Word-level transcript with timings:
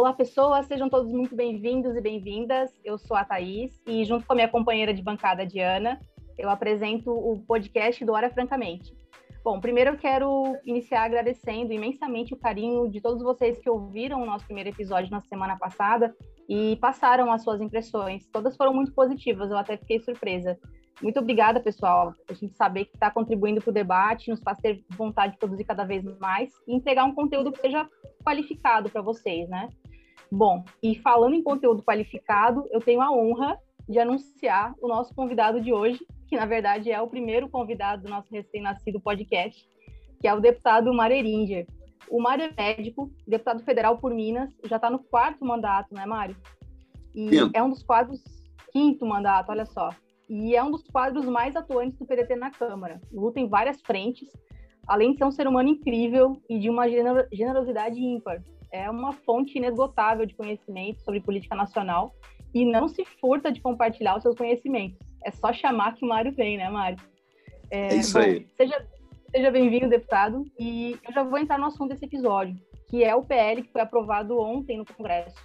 olá, 0.00 0.14
pessoas, 0.14 0.64
sejam 0.64 0.88
todos 0.88 1.12
muito 1.12 1.36
bem-vindos 1.36 1.94
e 1.94 2.00
bem-vindas. 2.00 2.70
Eu 2.82 2.96
sou 2.96 3.14
a 3.14 3.22
Thaís 3.22 3.78
e, 3.86 4.02
junto 4.06 4.26
com 4.26 4.32
a 4.32 4.36
minha 4.36 4.48
companheira 4.48 4.94
de 4.94 5.02
bancada, 5.02 5.44
Diana, 5.44 6.00
eu 6.38 6.48
apresento 6.48 7.10
o 7.10 7.38
podcast 7.46 8.02
do 8.02 8.12
Hora 8.12 8.30
Francamente. 8.30 8.96
Bom, 9.44 9.60
primeiro 9.60 9.90
eu 9.90 9.98
quero 9.98 10.56
iniciar 10.64 11.02
agradecendo 11.02 11.74
imensamente 11.74 12.32
o 12.32 12.38
carinho 12.38 12.90
de 12.90 12.98
todos 12.98 13.22
vocês 13.22 13.58
que 13.58 13.68
ouviram 13.68 14.22
o 14.22 14.24
nosso 14.24 14.46
primeiro 14.46 14.70
episódio 14.70 15.10
na 15.10 15.20
semana 15.20 15.58
passada 15.58 16.16
e 16.48 16.76
passaram 16.76 17.30
as 17.30 17.42
suas 17.42 17.60
impressões. 17.60 18.26
Todas 18.32 18.56
foram 18.56 18.72
muito 18.72 18.94
positivas, 18.94 19.50
eu 19.50 19.58
até 19.58 19.76
fiquei 19.76 20.00
surpresa. 20.00 20.58
Muito 21.02 21.20
obrigada, 21.20 21.60
pessoal. 21.60 22.14
A 22.26 22.32
gente 22.32 22.54
saber 22.56 22.86
que 22.86 22.94
está 22.94 23.10
contribuindo 23.10 23.60
para 23.60 23.70
o 23.70 23.74
debate, 23.74 24.30
nos 24.30 24.40
faz 24.40 24.56
ter 24.58 24.82
vontade 24.96 25.34
de 25.34 25.38
produzir 25.38 25.64
cada 25.64 25.84
vez 25.84 26.04
mais 26.18 26.50
e 26.66 26.74
entregar 26.74 27.04
um 27.04 27.14
conteúdo 27.14 27.52
que 27.52 27.60
seja 27.60 27.86
qualificado 28.24 28.88
para 28.88 29.02
vocês, 29.02 29.48
né? 29.48 29.68
Bom, 30.30 30.64
e 30.82 30.94
falando 30.96 31.34
em 31.34 31.42
conteúdo 31.42 31.82
qualificado, 31.82 32.66
eu 32.70 32.80
tenho 32.80 33.00
a 33.00 33.10
honra 33.10 33.58
de 33.88 33.98
anunciar 33.98 34.74
o 34.80 34.86
nosso 34.86 35.14
convidado 35.14 35.60
de 35.60 35.72
hoje, 35.72 36.00
que 36.28 36.36
na 36.36 36.46
verdade 36.46 36.90
é 36.90 37.00
o 37.00 37.08
primeiro 37.08 37.48
convidado 37.48 38.04
do 38.04 38.10
nosso 38.10 38.32
recém-nascido 38.32 39.00
podcast, 39.00 39.68
que 40.20 40.28
é 40.28 40.34
o 40.34 40.40
deputado 40.40 40.92
Mário 40.94 41.16
Eringer. 41.16 41.66
O 42.08 42.20
Mário 42.20 42.44
é 42.44 42.62
médico, 42.62 43.10
deputado 43.26 43.62
federal 43.64 43.98
por 43.98 44.14
Minas, 44.14 44.50
já 44.64 44.76
está 44.76 44.88
no 44.88 44.98
quarto 44.98 45.44
mandato, 45.44 45.92
né, 45.94 46.06
Mário? 46.06 46.36
E 47.14 47.28
Sim. 47.30 47.50
é 47.52 47.62
um 47.62 47.70
dos 47.70 47.82
quadros, 47.82 48.22
quinto 48.72 49.04
mandato, 49.04 49.50
olha 49.50 49.66
só 49.66 49.90
e 50.30 50.54
é 50.54 50.62
um 50.62 50.70
dos 50.70 50.84
quadros 50.84 51.26
mais 51.26 51.56
atuantes 51.56 51.98
do 51.98 52.06
PDT 52.06 52.36
na 52.36 52.52
Câmara. 52.52 53.00
Luta 53.12 53.40
em 53.40 53.48
várias 53.48 53.82
frentes, 53.82 54.28
além 54.86 55.10
de 55.10 55.18
ser 55.18 55.24
um 55.24 55.32
ser 55.32 55.48
humano 55.48 55.68
incrível 55.68 56.40
e 56.48 56.56
de 56.60 56.70
uma 56.70 56.88
generosidade 56.88 57.98
ímpar. 57.98 58.40
É 58.72 58.88
uma 58.88 59.12
fonte 59.12 59.58
inesgotável 59.58 60.24
de 60.24 60.34
conhecimento 60.34 61.00
sobre 61.02 61.20
política 61.20 61.54
nacional 61.54 62.14
e 62.54 62.64
não 62.64 62.88
se 62.88 63.04
furta 63.04 63.50
de 63.50 63.60
compartilhar 63.60 64.16
os 64.16 64.22
seus 64.22 64.36
conhecimentos. 64.36 64.98
É 65.24 65.30
só 65.30 65.52
chamar 65.52 65.94
que 65.94 66.04
o 66.04 66.08
Mário 66.08 66.32
vem, 66.32 66.56
né, 66.56 66.68
Mário? 66.70 66.98
É, 67.70 67.88
é 67.88 67.96
isso 67.96 68.14
bom, 68.14 68.24
aí. 68.24 68.46
Seja, 68.56 68.86
seja 69.30 69.50
bem-vindo, 69.50 69.88
deputado. 69.88 70.44
E 70.58 70.98
eu 71.06 71.12
já 71.12 71.22
vou 71.22 71.38
entrar 71.38 71.58
no 71.58 71.66
assunto 71.66 71.90
desse 71.90 72.04
episódio, 72.04 72.56
que 72.88 73.04
é 73.04 73.14
o 73.14 73.24
PL 73.24 73.62
que 73.62 73.72
foi 73.72 73.80
aprovado 73.80 74.38
ontem 74.38 74.78
no 74.78 74.84
Congresso. 74.84 75.38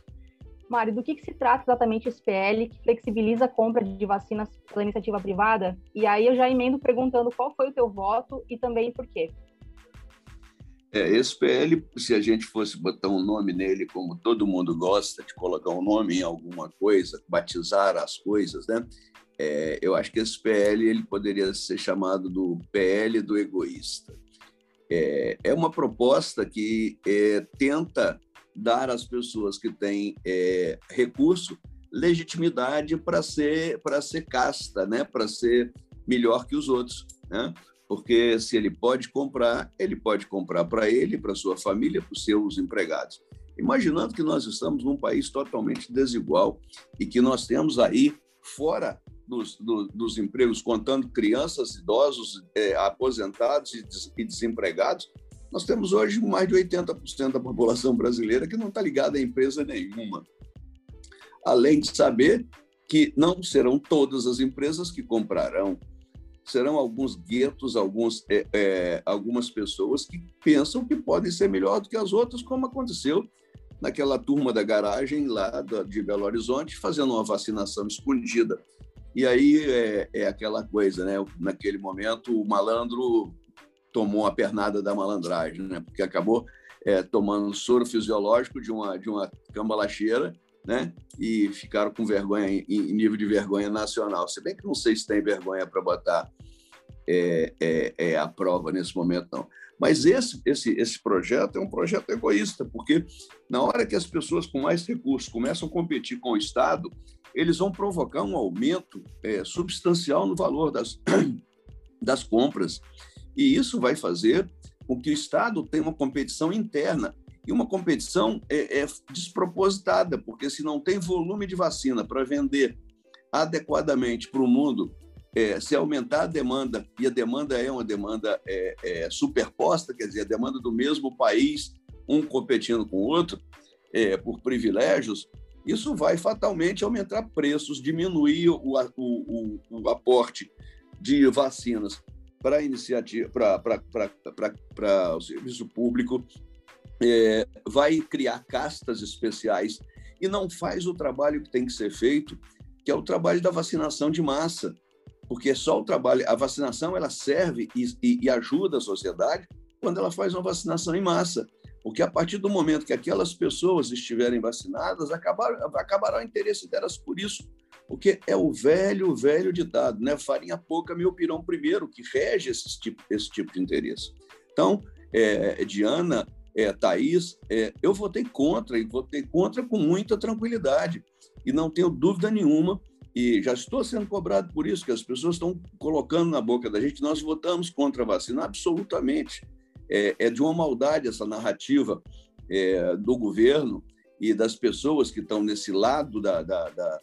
Mário, 0.69 0.93
do 0.93 1.03
que, 1.03 1.15
que, 1.15 1.23
se 1.23 1.33
trata 1.33 1.63
exatamente 1.63 2.09
esse 2.09 2.21
PL 2.23 2.67
que 2.67 2.81
flexibiliza 2.81 3.45
a 3.45 3.47
compra 3.47 3.83
de 3.83 4.05
vacinas 4.05 4.49
pela 4.67 4.81
iniciativa 4.81 5.19
privada? 5.19 5.77
E 5.93 6.07
aí 6.07 6.25
eu 6.25 6.35
já 6.35 6.49
emendo 6.49 6.79
perguntando 6.79 7.29
qual 7.35 7.53
foi 7.55 7.69
o 7.69 7.73
teu 7.73 7.87
voto 7.89 8.43
e 8.49 8.57
também 8.57 8.91
por 8.91 9.05
quê. 9.05 9.29
É, 10.95 11.09
esse 11.09 11.37
PL, 11.37 11.85
se 11.97 12.13
a 12.13 12.21
gente 12.21 12.45
fosse 12.45 12.81
botar 12.81 13.09
um 13.09 13.21
nome 13.21 13.51
nele, 13.51 13.85
como 13.85 14.15
todo 14.15 14.47
mundo 14.47 14.73
gosta 14.77 15.21
de 15.21 15.35
colocar 15.35 15.71
um 15.71 15.83
nome 15.83 16.19
em 16.19 16.21
alguma 16.21 16.69
coisa, 16.79 17.21
batizar 17.27 17.97
as 17.97 18.17
coisas, 18.17 18.65
né? 18.65 18.87
É, 19.37 19.77
eu 19.81 19.93
acho 19.93 20.09
que 20.09 20.21
esse 20.21 20.41
PL 20.41 20.87
ele 20.87 21.03
poderia 21.03 21.53
ser 21.53 21.77
chamado 21.77 22.29
do 22.29 22.61
PL 22.71 23.21
do 23.21 23.37
egoísta. 23.37 24.13
É, 24.89 25.37
é 25.43 25.53
uma 25.53 25.69
proposta 25.69 26.45
que 26.45 26.97
é, 27.05 27.45
tenta 27.57 28.17
dar 28.55 28.89
às 28.89 29.03
pessoas 29.03 29.57
que 29.57 29.73
têm 29.73 30.15
é, 30.25 30.79
recurso 30.89 31.57
legitimidade 31.91 32.95
para 32.95 33.21
ser 33.21 33.81
para 33.81 34.01
ser 34.01 34.25
casta, 34.27 34.85
né? 34.85 35.03
Para 35.03 35.27
ser 35.27 35.73
melhor 36.07 36.47
que 36.47 36.55
os 36.55 36.69
outros, 36.69 37.05
né? 37.29 37.53
Porque 37.87 38.39
se 38.39 38.57
ele 38.57 38.71
pode 38.71 39.09
comprar, 39.09 39.71
ele 39.77 39.95
pode 39.95 40.27
comprar 40.27 40.65
para 40.65 40.89
ele, 40.89 41.17
para 41.17 41.35
sua 41.35 41.55
família, 41.55 42.01
para 42.01 42.13
os 42.13 42.23
seus 42.23 42.57
empregados. 42.57 43.21
Imaginando 43.57 44.13
que 44.13 44.23
nós 44.23 44.45
estamos 44.45 44.83
num 44.83 44.97
país 44.97 45.29
totalmente 45.29 45.91
desigual 45.93 46.59
e 46.99 47.05
que 47.05 47.21
nós 47.21 47.47
temos 47.47 47.79
aí 47.79 48.13
fora 48.41 48.99
dos, 49.27 49.57
do, 49.57 49.87
dos 49.87 50.17
empregos, 50.17 50.61
contando 50.61 51.09
crianças, 51.09 51.75
idosos, 51.75 52.43
é, 52.55 52.75
aposentados 52.75 53.73
e, 53.73 53.83
des, 53.83 54.13
e 54.17 54.25
desempregados, 54.25 55.09
nós 55.51 55.63
temos 55.63 55.93
hoje 55.93 56.19
mais 56.19 56.47
de 56.47 56.53
80% 56.53 57.31
da 57.31 57.39
população 57.39 57.95
brasileira 57.95 58.47
que 58.47 58.57
não 58.57 58.67
está 58.67 58.81
ligada 58.81 59.17
a 59.17 59.21
empresa 59.21 59.63
nenhuma. 59.63 60.23
Além 61.45 61.79
de 61.79 61.95
saber 61.95 62.45
que 62.89 63.13
não 63.15 63.41
serão 63.41 63.79
todas 63.79 64.27
as 64.27 64.39
empresas 64.39 64.91
que 64.91 65.01
comprarão, 65.01 65.79
serão 66.45 66.75
alguns 66.75 67.15
guetos, 67.15 67.75
alguns, 67.75 68.23
é, 68.29 68.45
é, 68.53 69.03
algumas 69.05 69.49
pessoas 69.49 70.05
que 70.05 70.19
pensam 70.43 70.85
que 70.85 70.95
podem 70.95 71.31
ser 71.31 71.49
melhor 71.49 71.79
do 71.79 71.89
que 71.89 71.97
as 71.97 72.13
outras, 72.13 72.41
como 72.41 72.67
aconteceu 72.67 73.27
naquela 73.81 74.17
turma 74.17 74.53
da 74.53 74.63
garagem 74.63 75.27
lá 75.27 75.63
de 75.87 76.01
Belo 76.01 76.25
Horizonte, 76.25 76.77
fazendo 76.77 77.13
uma 77.13 77.23
vacinação 77.23 77.87
escondida. 77.87 78.57
E 79.15 79.25
aí 79.25 79.63
é, 79.65 80.09
é 80.13 80.27
aquela 80.27 80.63
coisa, 80.63 81.05
né? 81.05 81.13
Naquele 81.39 81.77
momento, 81.77 82.39
o 82.39 82.47
malandro 82.47 83.33
tomou 83.91 84.25
a 84.25 84.31
pernada 84.31 84.81
da 84.81 84.93
malandragem, 84.93 85.61
né? 85.61 85.79
porque 85.79 86.01
acabou 86.01 86.45
é, 86.85 87.01
tomando 87.01 87.53
soro 87.53 87.85
fisiológico 87.85 88.61
de 88.61 88.71
uma, 88.71 88.99
de 88.99 89.09
uma 89.09 89.31
cambalacheira 89.53 90.33
né? 90.65 90.93
e 91.19 91.49
ficaram 91.49 91.91
com 91.91 92.05
vergonha, 92.05 92.47
em, 92.49 92.93
nível 92.93 93.17
de 93.17 93.25
vergonha 93.25 93.69
nacional. 93.69 94.27
Se 94.27 94.41
bem 94.41 94.55
que 94.55 94.65
não 94.65 94.73
sei 94.73 94.95
se 94.95 95.07
tem 95.07 95.21
vergonha 95.21 95.65
para 95.65 95.81
botar 95.81 96.29
é, 97.07 97.53
é, 97.59 97.93
é, 97.97 98.17
a 98.17 98.27
prova 98.27 98.71
nesse 98.71 98.95
momento, 98.95 99.27
não. 99.31 99.47
Mas 99.79 100.05
esse, 100.05 100.41
esse, 100.45 100.71
esse 100.71 101.01
projeto 101.01 101.57
é 101.57 101.61
um 101.61 101.69
projeto 101.69 102.09
egoísta, 102.09 102.63
porque 102.63 103.05
na 103.49 103.61
hora 103.61 103.85
que 103.85 103.95
as 103.95 104.05
pessoas 104.05 104.45
com 104.45 104.61
mais 104.61 104.85
recursos 104.85 105.29
começam 105.29 105.67
a 105.67 105.71
competir 105.71 106.19
com 106.19 106.31
o 106.31 106.37
Estado, 106.37 106.89
eles 107.33 107.57
vão 107.57 107.71
provocar 107.71 108.23
um 108.23 108.37
aumento 108.37 109.03
é, 109.21 109.43
substancial 109.43 110.25
no 110.25 110.35
valor 110.35 110.71
das, 110.71 110.99
das 112.01 112.23
compras. 112.23 112.79
E 113.35 113.55
isso 113.55 113.79
vai 113.79 113.95
fazer 113.95 114.49
com 114.87 114.99
que 114.99 115.09
o 115.09 115.13
Estado 115.13 115.63
tenha 115.63 115.83
uma 115.83 115.93
competição 115.93 116.53
interna 116.53 117.13
e 117.47 117.51
uma 117.51 117.67
competição 117.67 118.41
é, 118.49 118.79
é 118.79 118.87
despropositada, 119.11 120.17
porque 120.17 120.49
se 120.49 120.63
não 120.63 120.79
tem 120.79 120.99
volume 120.99 121.45
de 121.45 121.55
vacina 121.55 122.03
para 122.03 122.23
vender 122.23 122.77
adequadamente 123.31 124.29
para 124.29 124.41
o 124.41 124.47
mundo, 124.47 124.95
é, 125.35 125.59
se 125.59 125.75
aumentar 125.75 126.21
a 126.21 126.27
demanda, 126.27 126.87
e 126.99 127.05
a 127.05 127.09
demanda 127.09 127.61
é 127.61 127.69
uma 127.69 127.83
demanda 127.83 128.39
é, 128.47 128.75
é, 128.83 129.09
superposta, 129.09 129.93
quer 129.93 130.07
dizer, 130.07 130.21
a 130.21 130.25
demanda 130.25 130.59
do 130.59 130.71
mesmo 130.71 131.15
país, 131.17 131.73
um 132.07 132.21
competindo 132.21 132.87
com 132.87 132.97
o 132.97 133.07
outro, 133.07 133.39
é, 133.93 134.15
por 134.15 134.41
privilégios, 134.41 135.27
isso 135.65 135.95
vai 135.95 136.15
fatalmente 136.15 136.83
aumentar 136.83 137.23
preços, 137.29 137.81
diminuir 137.81 138.49
o, 138.49 138.61
o, 138.63 138.79
o, 138.97 139.59
o 139.69 139.89
aporte 139.89 140.49
de 141.01 141.27
vacinas 141.27 142.01
para 142.41 142.61
iniciativa, 142.61 143.29
para 143.29 145.15
o 145.15 145.21
serviço 145.21 145.67
público, 145.67 146.23
é, 147.01 147.47
vai 147.67 147.99
criar 147.99 148.43
castas 148.45 149.01
especiais 149.01 149.79
e 150.21 150.27
não 150.27 150.49
faz 150.49 150.85
o 150.85 150.93
trabalho 150.93 151.41
que 151.41 151.51
tem 151.51 151.65
que 151.65 151.73
ser 151.73 151.91
feito, 151.91 152.37
que 152.83 152.91
é 152.91 152.95
o 152.95 153.03
trabalho 153.03 153.41
da 153.41 153.51
vacinação 153.51 154.09
de 154.09 154.21
massa, 154.21 154.73
porque 155.27 155.53
só 155.55 155.79
o 155.79 155.83
trabalho, 155.83 156.23
a 156.27 156.35
vacinação 156.35 156.95
ela 156.95 157.09
serve 157.09 157.67
e, 157.75 157.85
e, 158.01 158.19
e 158.23 158.29
ajuda 158.29 158.77
a 158.77 158.81
sociedade 158.81 159.47
quando 159.81 159.99
ela 159.99 160.11
faz 160.11 160.33
uma 160.33 160.43
vacinação 160.43 160.95
em 160.95 161.01
massa, 161.01 161.45
porque 161.83 162.01
a 162.01 162.09
partir 162.09 162.37
do 162.37 162.49
momento 162.49 162.85
que 162.85 162.93
aquelas 162.93 163.33
pessoas 163.33 163.91
estiverem 163.91 164.39
vacinadas, 164.39 165.11
acabar, 165.11 165.51
acabará 165.75 166.19
o 166.19 166.23
interesse 166.23 166.69
delas 166.69 166.97
por 166.97 167.19
isso 167.19 167.43
porque 167.87 168.19
é 168.25 168.35
o 168.35 168.51
velho, 168.51 169.15
velho 169.15 169.53
ditado, 169.53 169.99
né? 170.01 170.17
Farinha 170.17 170.57
pouca, 170.57 170.95
meu 170.95 171.13
pirão 171.13 171.43
primeiro, 171.43 171.87
que 171.87 172.01
rege 172.01 172.49
esse 172.49 172.79
tipo, 172.79 173.03
esse 173.09 173.29
tipo 173.29 173.53
de 173.53 173.61
interesse. 173.61 174.11
Então, 174.51 174.81
é, 175.13 175.63
Diana, 175.65 176.27
é, 176.55 176.71
Thaís, 176.71 177.37
é, 177.49 177.73
eu 177.81 177.93
votei 177.93 178.23
contra, 178.23 178.79
e 178.79 178.85
votei 178.85 179.23
contra 179.23 179.63
com 179.63 179.77
muita 179.77 180.17
tranquilidade. 180.17 181.03
E 181.45 181.51
não 181.51 181.69
tenho 181.69 181.89
dúvida 181.89 182.31
nenhuma, 182.31 182.79
e 183.15 183.41
já 183.41 183.53
estou 183.53 183.83
sendo 183.83 184.07
cobrado 184.07 184.51
por 184.53 184.65
isso, 184.65 184.85
que 184.85 184.91
as 184.91 185.03
pessoas 185.03 185.35
estão 185.35 185.59
colocando 185.77 186.31
na 186.31 186.41
boca 186.41 186.69
da 186.69 186.79
gente, 186.79 187.01
nós 187.01 187.21
votamos 187.21 187.69
contra 187.69 188.03
a 188.03 188.05
vacina, 188.05 188.43
absolutamente. 188.43 189.45
É, 189.89 190.15
é 190.17 190.29
de 190.31 190.41
uma 190.41 190.53
maldade 190.53 191.07
essa 191.07 191.27
narrativa 191.27 192.01
é, 192.49 192.95
do 192.97 193.17
governo 193.17 193.83
e 194.19 194.33
das 194.33 194.55
pessoas 194.55 195.11
que 195.11 195.19
estão 195.19 195.43
nesse 195.43 195.71
lado 195.71 196.19
da, 196.19 196.41
da, 196.41 196.69
da 196.69 196.99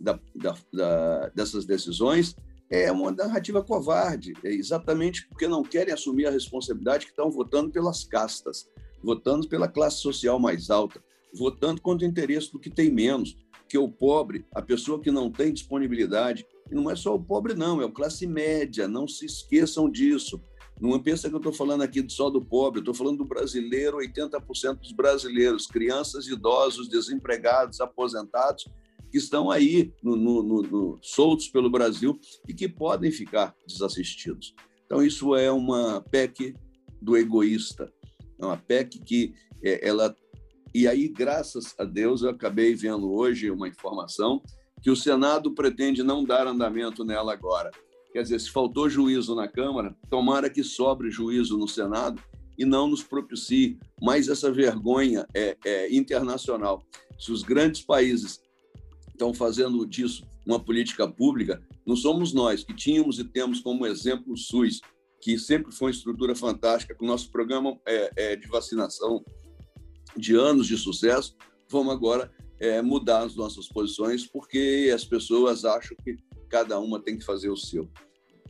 da, 0.00 1.28
dessas 1.34 1.64
decisões 1.64 2.34
é 2.70 2.92
uma 2.92 3.10
narrativa 3.10 3.62
covarde, 3.62 4.34
é 4.44 4.52
exatamente 4.52 5.26
porque 5.28 5.48
não 5.48 5.62
querem 5.62 5.92
assumir 5.92 6.26
a 6.26 6.30
responsabilidade 6.30 7.06
que 7.06 7.12
estão 7.12 7.30
votando 7.30 7.70
pelas 7.70 8.04
castas, 8.04 8.68
votando 9.02 9.48
pela 9.48 9.68
classe 9.68 9.98
social 9.98 10.38
mais 10.38 10.70
alta, 10.70 11.02
votando 11.34 11.80
contra 11.80 12.06
o 12.06 12.10
interesse 12.10 12.52
do 12.52 12.58
que 12.58 12.70
tem 12.70 12.90
menos, 12.90 13.36
que 13.68 13.76
é 13.76 13.80
o 13.80 13.88
pobre, 13.88 14.46
a 14.54 14.62
pessoa 14.62 15.00
que 15.00 15.10
não 15.10 15.30
tem 15.30 15.52
disponibilidade. 15.52 16.46
E 16.70 16.74
não 16.74 16.90
é 16.90 16.96
só 16.96 17.14
o 17.14 17.22
pobre, 17.22 17.54
não, 17.54 17.80
é 17.80 17.84
a 17.84 17.90
classe 17.90 18.26
média, 18.26 18.88
não 18.88 19.06
se 19.06 19.26
esqueçam 19.26 19.90
disso. 19.90 20.40
Não 20.80 20.98
pensa 21.02 21.28
que 21.28 21.34
eu 21.34 21.38
estou 21.38 21.52
falando 21.52 21.82
aqui 21.82 22.04
só 22.08 22.30
do 22.30 22.44
pobre, 22.44 22.80
estou 22.80 22.94
falando 22.94 23.18
do 23.18 23.24
brasileiro, 23.24 23.98
80% 23.98 24.78
dos 24.78 24.92
brasileiros, 24.92 25.66
crianças, 25.66 26.26
idosos, 26.28 26.88
desempregados, 26.88 27.80
aposentados, 27.80 28.68
que 29.10 29.18
estão 29.18 29.50
aí 29.50 29.92
no, 30.02 30.14
no, 30.14 30.42
no, 30.42 30.98
soltos 31.02 31.48
pelo 31.48 31.70
Brasil 31.70 32.18
e 32.46 32.54
que 32.54 32.68
podem 32.68 33.10
ficar 33.10 33.54
desassistidos. 33.66 34.54
Então, 34.86 35.02
isso 35.02 35.34
é 35.34 35.50
uma 35.50 36.00
PEC 36.10 36.54
do 37.00 37.16
egoísta, 37.16 37.92
é 38.38 38.44
uma 38.44 38.56
PEC 38.56 38.98
que 39.00 39.34
é, 39.62 39.86
ela. 39.86 40.14
E 40.74 40.86
aí, 40.86 41.08
graças 41.08 41.74
a 41.78 41.84
Deus, 41.84 42.22
eu 42.22 42.30
acabei 42.30 42.74
vendo 42.74 43.10
hoje 43.12 43.50
uma 43.50 43.68
informação 43.68 44.42
que 44.82 44.90
o 44.90 44.96
Senado 44.96 45.54
pretende 45.54 46.02
não 46.02 46.24
dar 46.24 46.46
andamento 46.46 47.04
nela 47.04 47.32
agora. 47.32 47.70
Quer 48.12 48.22
dizer, 48.22 48.40
se 48.40 48.50
faltou 48.50 48.88
juízo 48.88 49.34
na 49.34 49.48
Câmara, 49.48 49.94
tomara 50.08 50.48
que 50.48 50.62
sobre 50.62 51.10
juízo 51.10 51.58
no 51.58 51.68
Senado 51.68 52.22
e 52.56 52.64
não 52.64 52.88
nos 52.88 53.02
propicie 53.02 53.78
mais 54.00 54.28
essa 54.28 54.50
vergonha 54.50 55.26
é, 55.34 55.56
é, 55.64 55.94
internacional. 55.94 56.82
Se 57.18 57.30
os 57.30 57.42
grandes 57.42 57.82
países 57.82 58.40
estão 59.08 59.32
fazendo 59.32 59.86
disso 59.86 60.24
uma 60.46 60.58
política 60.58 61.06
pública, 61.06 61.62
não 61.86 61.94
somos 61.94 62.32
nós 62.32 62.64
que 62.64 62.74
tínhamos 62.74 63.18
e 63.18 63.24
temos 63.24 63.60
como 63.60 63.86
exemplo 63.86 64.32
o 64.32 64.36
SUS, 64.36 64.80
que 65.20 65.38
sempre 65.38 65.72
foi 65.72 65.88
uma 65.88 65.96
estrutura 65.96 66.34
fantástica, 66.34 66.94
com 66.94 67.04
o 67.04 67.08
nosso 67.08 67.30
programa 67.30 67.78
é, 67.86 68.10
é, 68.16 68.36
de 68.36 68.46
vacinação 68.46 69.24
de 70.16 70.34
anos 70.34 70.66
de 70.66 70.76
sucesso, 70.76 71.36
vamos 71.70 71.92
agora 71.92 72.30
é, 72.60 72.80
mudar 72.82 73.24
as 73.24 73.36
nossas 73.36 73.68
posições, 73.68 74.26
porque 74.26 74.90
as 74.94 75.04
pessoas 75.04 75.64
acham 75.64 75.96
que 76.02 76.16
cada 76.48 76.78
uma 76.78 77.00
tem 77.00 77.18
que 77.18 77.24
fazer 77.24 77.50
o 77.50 77.56
seu. 77.56 77.88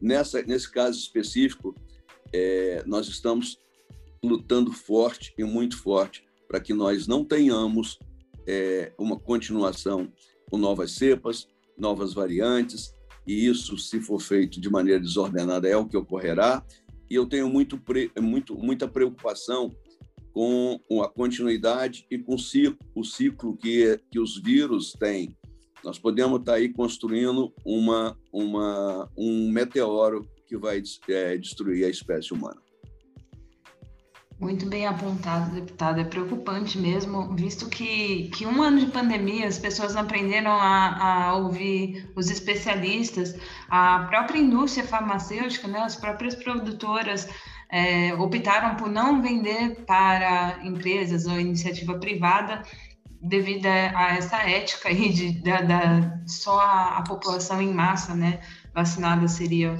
Nessa, 0.00 0.42
nesse 0.42 0.70
caso 0.70 0.98
específico, 0.98 1.74
é, 2.32 2.82
nós 2.86 3.08
estamos 3.08 3.58
lutando 4.22 4.72
forte 4.72 5.34
e 5.38 5.44
muito 5.44 5.76
forte 5.78 6.24
para 6.46 6.60
que 6.60 6.72
nós 6.72 7.06
não 7.06 7.24
tenhamos 7.24 7.98
é, 8.46 8.92
uma 8.98 9.18
continuação 9.18 10.10
com 10.50 10.56
novas 10.56 10.92
cepas, 10.92 11.46
novas 11.76 12.14
variantes, 12.14 12.94
e 13.28 13.46
isso, 13.46 13.76
se 13.76 14.00
for 14.00 14.20
feito 14.20 14.60
de 14.60 14.70
maneira 14.70 14.98
desordenada, 14.98 15.68
é 15.68 15.76
o 15.76 15.86
que 15.86 15.96
ocorrerá. 15.96 16.64
E 17.10 17.14
eu 17.14 17.26
tenho 17.26 17.48
muito, 17.48 17.80
muito, 18.20 18.56
muita 18.56 18.88
preocupação 18.88 19.70
com 20.32 21.02
a 21.02 21.08
continuidade 21.08 22.06
e 22.10 22.18
com 22.18 22.34
o 22.34 23.04
ciclo 23.04 23.56
que, 23.56 24.00
que 24.10 24.18
os 24.18 24.40
vírus 24.40 24.92
têm 24.92 25.36
nós 25.84 25.98
podemos 25.98 26.40
estar 26.40 26.54
aí 26.54 26.68
construindo 26.68 27.52
uma, 27.64 28.18
uma, 28.32 29.08
um 29.16 29.50
meteoro 29.50 30.28
que 30.46 30.56
vai 30.56 30.82
é, 31.08 31.36
destruir 31.36 31.84
a 31.84 31.88
espécie 31.88 32.32
humana. 32.32 32.60
Muito 34.40 34.66
bem 34.66 34.86
apontado, 34.86 35.50
deputado. 35.50 36.00
É 36.00 36.04
preocupante 36.04 36.78
mesmo, 36.78 37.34
visto 37.34 37.68
que, 37.68 38.30
que 38.30 38.46
um 38.46 38.62
ano 38.62 38.78
de 38.78 38.86
pandemia 38.86 39.48
as 39.48 39.58
pessoas 39.58 39.96
aprenderam 39.96 40.52
a, 40.52 41.26
a 41.26 41.34
ouvir 41.34 42.08
os 42.14 42.30
especialistas, 42.30 43.34
a 43.68 44.06
própria 44.08 44.38
indústria 44.38 44.86
farmacêutica, 44.86 45.66
né, 45.66 45.80
as 45.80 45.96
próprias 45.96 46.36
produtoras 46.36 47.28
é, 47.68 48.14
optaram 48.14 48.76
por 48.76 48.88
não 48.88 49.20
vender 49.20 49.84
para 49.84 50.60
empresas 50.64 51.26
ou 51.26 51.38
iniciativa 51.40 51.98
privada 51.98 52.62
devido 53.20 53.66
a 53.66 54.14
essa 54.16 54.36
ética 54.48 54.88
aí 54.88 55.12
de 55.12 55.32
da, 55.42 56.16
só 56.28 56.60
a, 56.60 56.98
a, 56.98 57.02
população 57.02 57.60
em 57.60 57.74
massa, 57.74 58.14
né, 58.14 58.38
vacinada 58.72 59.26
seria 59.26 59.76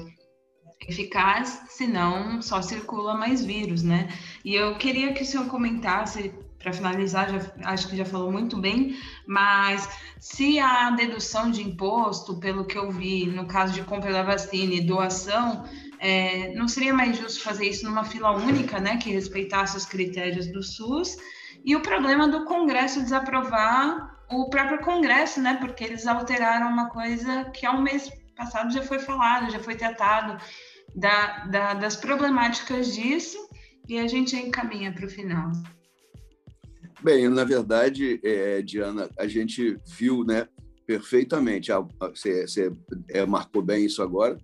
eficaz, 0.88 1.62
senão 1.68 2.40
só 2.40 2.62
circula 2.62 3.14
mais 3.14 3.44
vírus, 3.44 3.82
né? 3.82 4.08
E 4.44 4.54
eu 4.54 4.76
queria 4.76 5.12
que 5.12 5.22
o 5.22 5.26
senhor 5.26 5.46
comentasse 5.46 6.32
para 6.58 6.72
finalizar, 6.72 7.30
já, 7.30 7.52
acho 7.64 7.88
que 7.88 7.96
já 7.96 8.04
falou 8.04 8.32
muito 8.32 8.56
bem, 8.56 8.96
mas 9.26 9.88
se 10.18 10.58
a 10.58 10.90
dedução 10.90 11.50
de 11.50 11.62
imposto, 11.62 12.40
pelo 12.40 12.64
que 12.64 12.76
eu 12.76 12.90
vi, 12.90 13.26
no 13.26 13.46
caso 13.46 13.72
de 13.72 13.82
compra 13.82 14.12
da 14.12 14.22
vacina 14.22 14.74
e 14.74 14.80
doação, 14.80 15.64
é, 16.00 16.52
não 16.54 16.66
seria 16.66 16.92
mais 16.92 17.16
justo 17.16 17.42
fazer 17.42 17.68
isso 17.68 17.84
numa 17.84 18.04
fila 18.04 18.32
única, 18.32 18.80
né, 18.80 18.96
que 18.96 19.10
respeitasse 19.10 19.76
os 19.76 19.84
critérios 19.84 20.48
do 20.48 20.62
SUS? 20.62 21.16
E 21.64 21.76
o 21.76 21.80
problema 21.80 22.26
do 22.28 22.44
Congresso 22.44 23.02
desaprovar 23.02 24.16
o 24.30 24.48
próprio 24.48 24.80
Congresso, 24.80 25.40
né? 25.40 25.56
Porque 25.60 25.84
eles 25.84 26.06
alteraram 26.06 26.68
uma 26.68 26.88
coisa 26.88 27.46
que 27.46 27.66
há 27.66 27.72
um 27.72 27.82
mês 27.82 28.10
passado 28.36 28.72
já 28.72 28.82
foi 28.82 28.98
falado, 28.98 29.50
já 29.50 29.58
foi 29.58 29.74
tratado 29.74 30.40
da, 30.98 31.44
da, 31.46 31.74
das 31.74 31.96
problemáticas 31.96 32.94
disso 32.94 33.38
e 33.88 33.98
a 33.98 34.06
gente 34.06 34.36
encaminha 34.36 34.92
para 34.92 35.06
o 35.06 35.08
final. 35.08 35.52
Bem, 37.02 37.28
na 37.28 37.44
verdade, 37.44 38.20
é, 38.24 38.60
Diana, 38.60 39.08
a 39.16 39.26
gente 39.28 39.78
viu, 39.86 40.24
né, 40.24 40.48
perfeitamente. 40.86 41.70
Você, 42.00 42.46
você 42.46 42.72
é, 43.08 43.24
marcou 43.24 43.62
bem 43.62 43.84
isso 43.84 44.02
agora. 44.02 44.36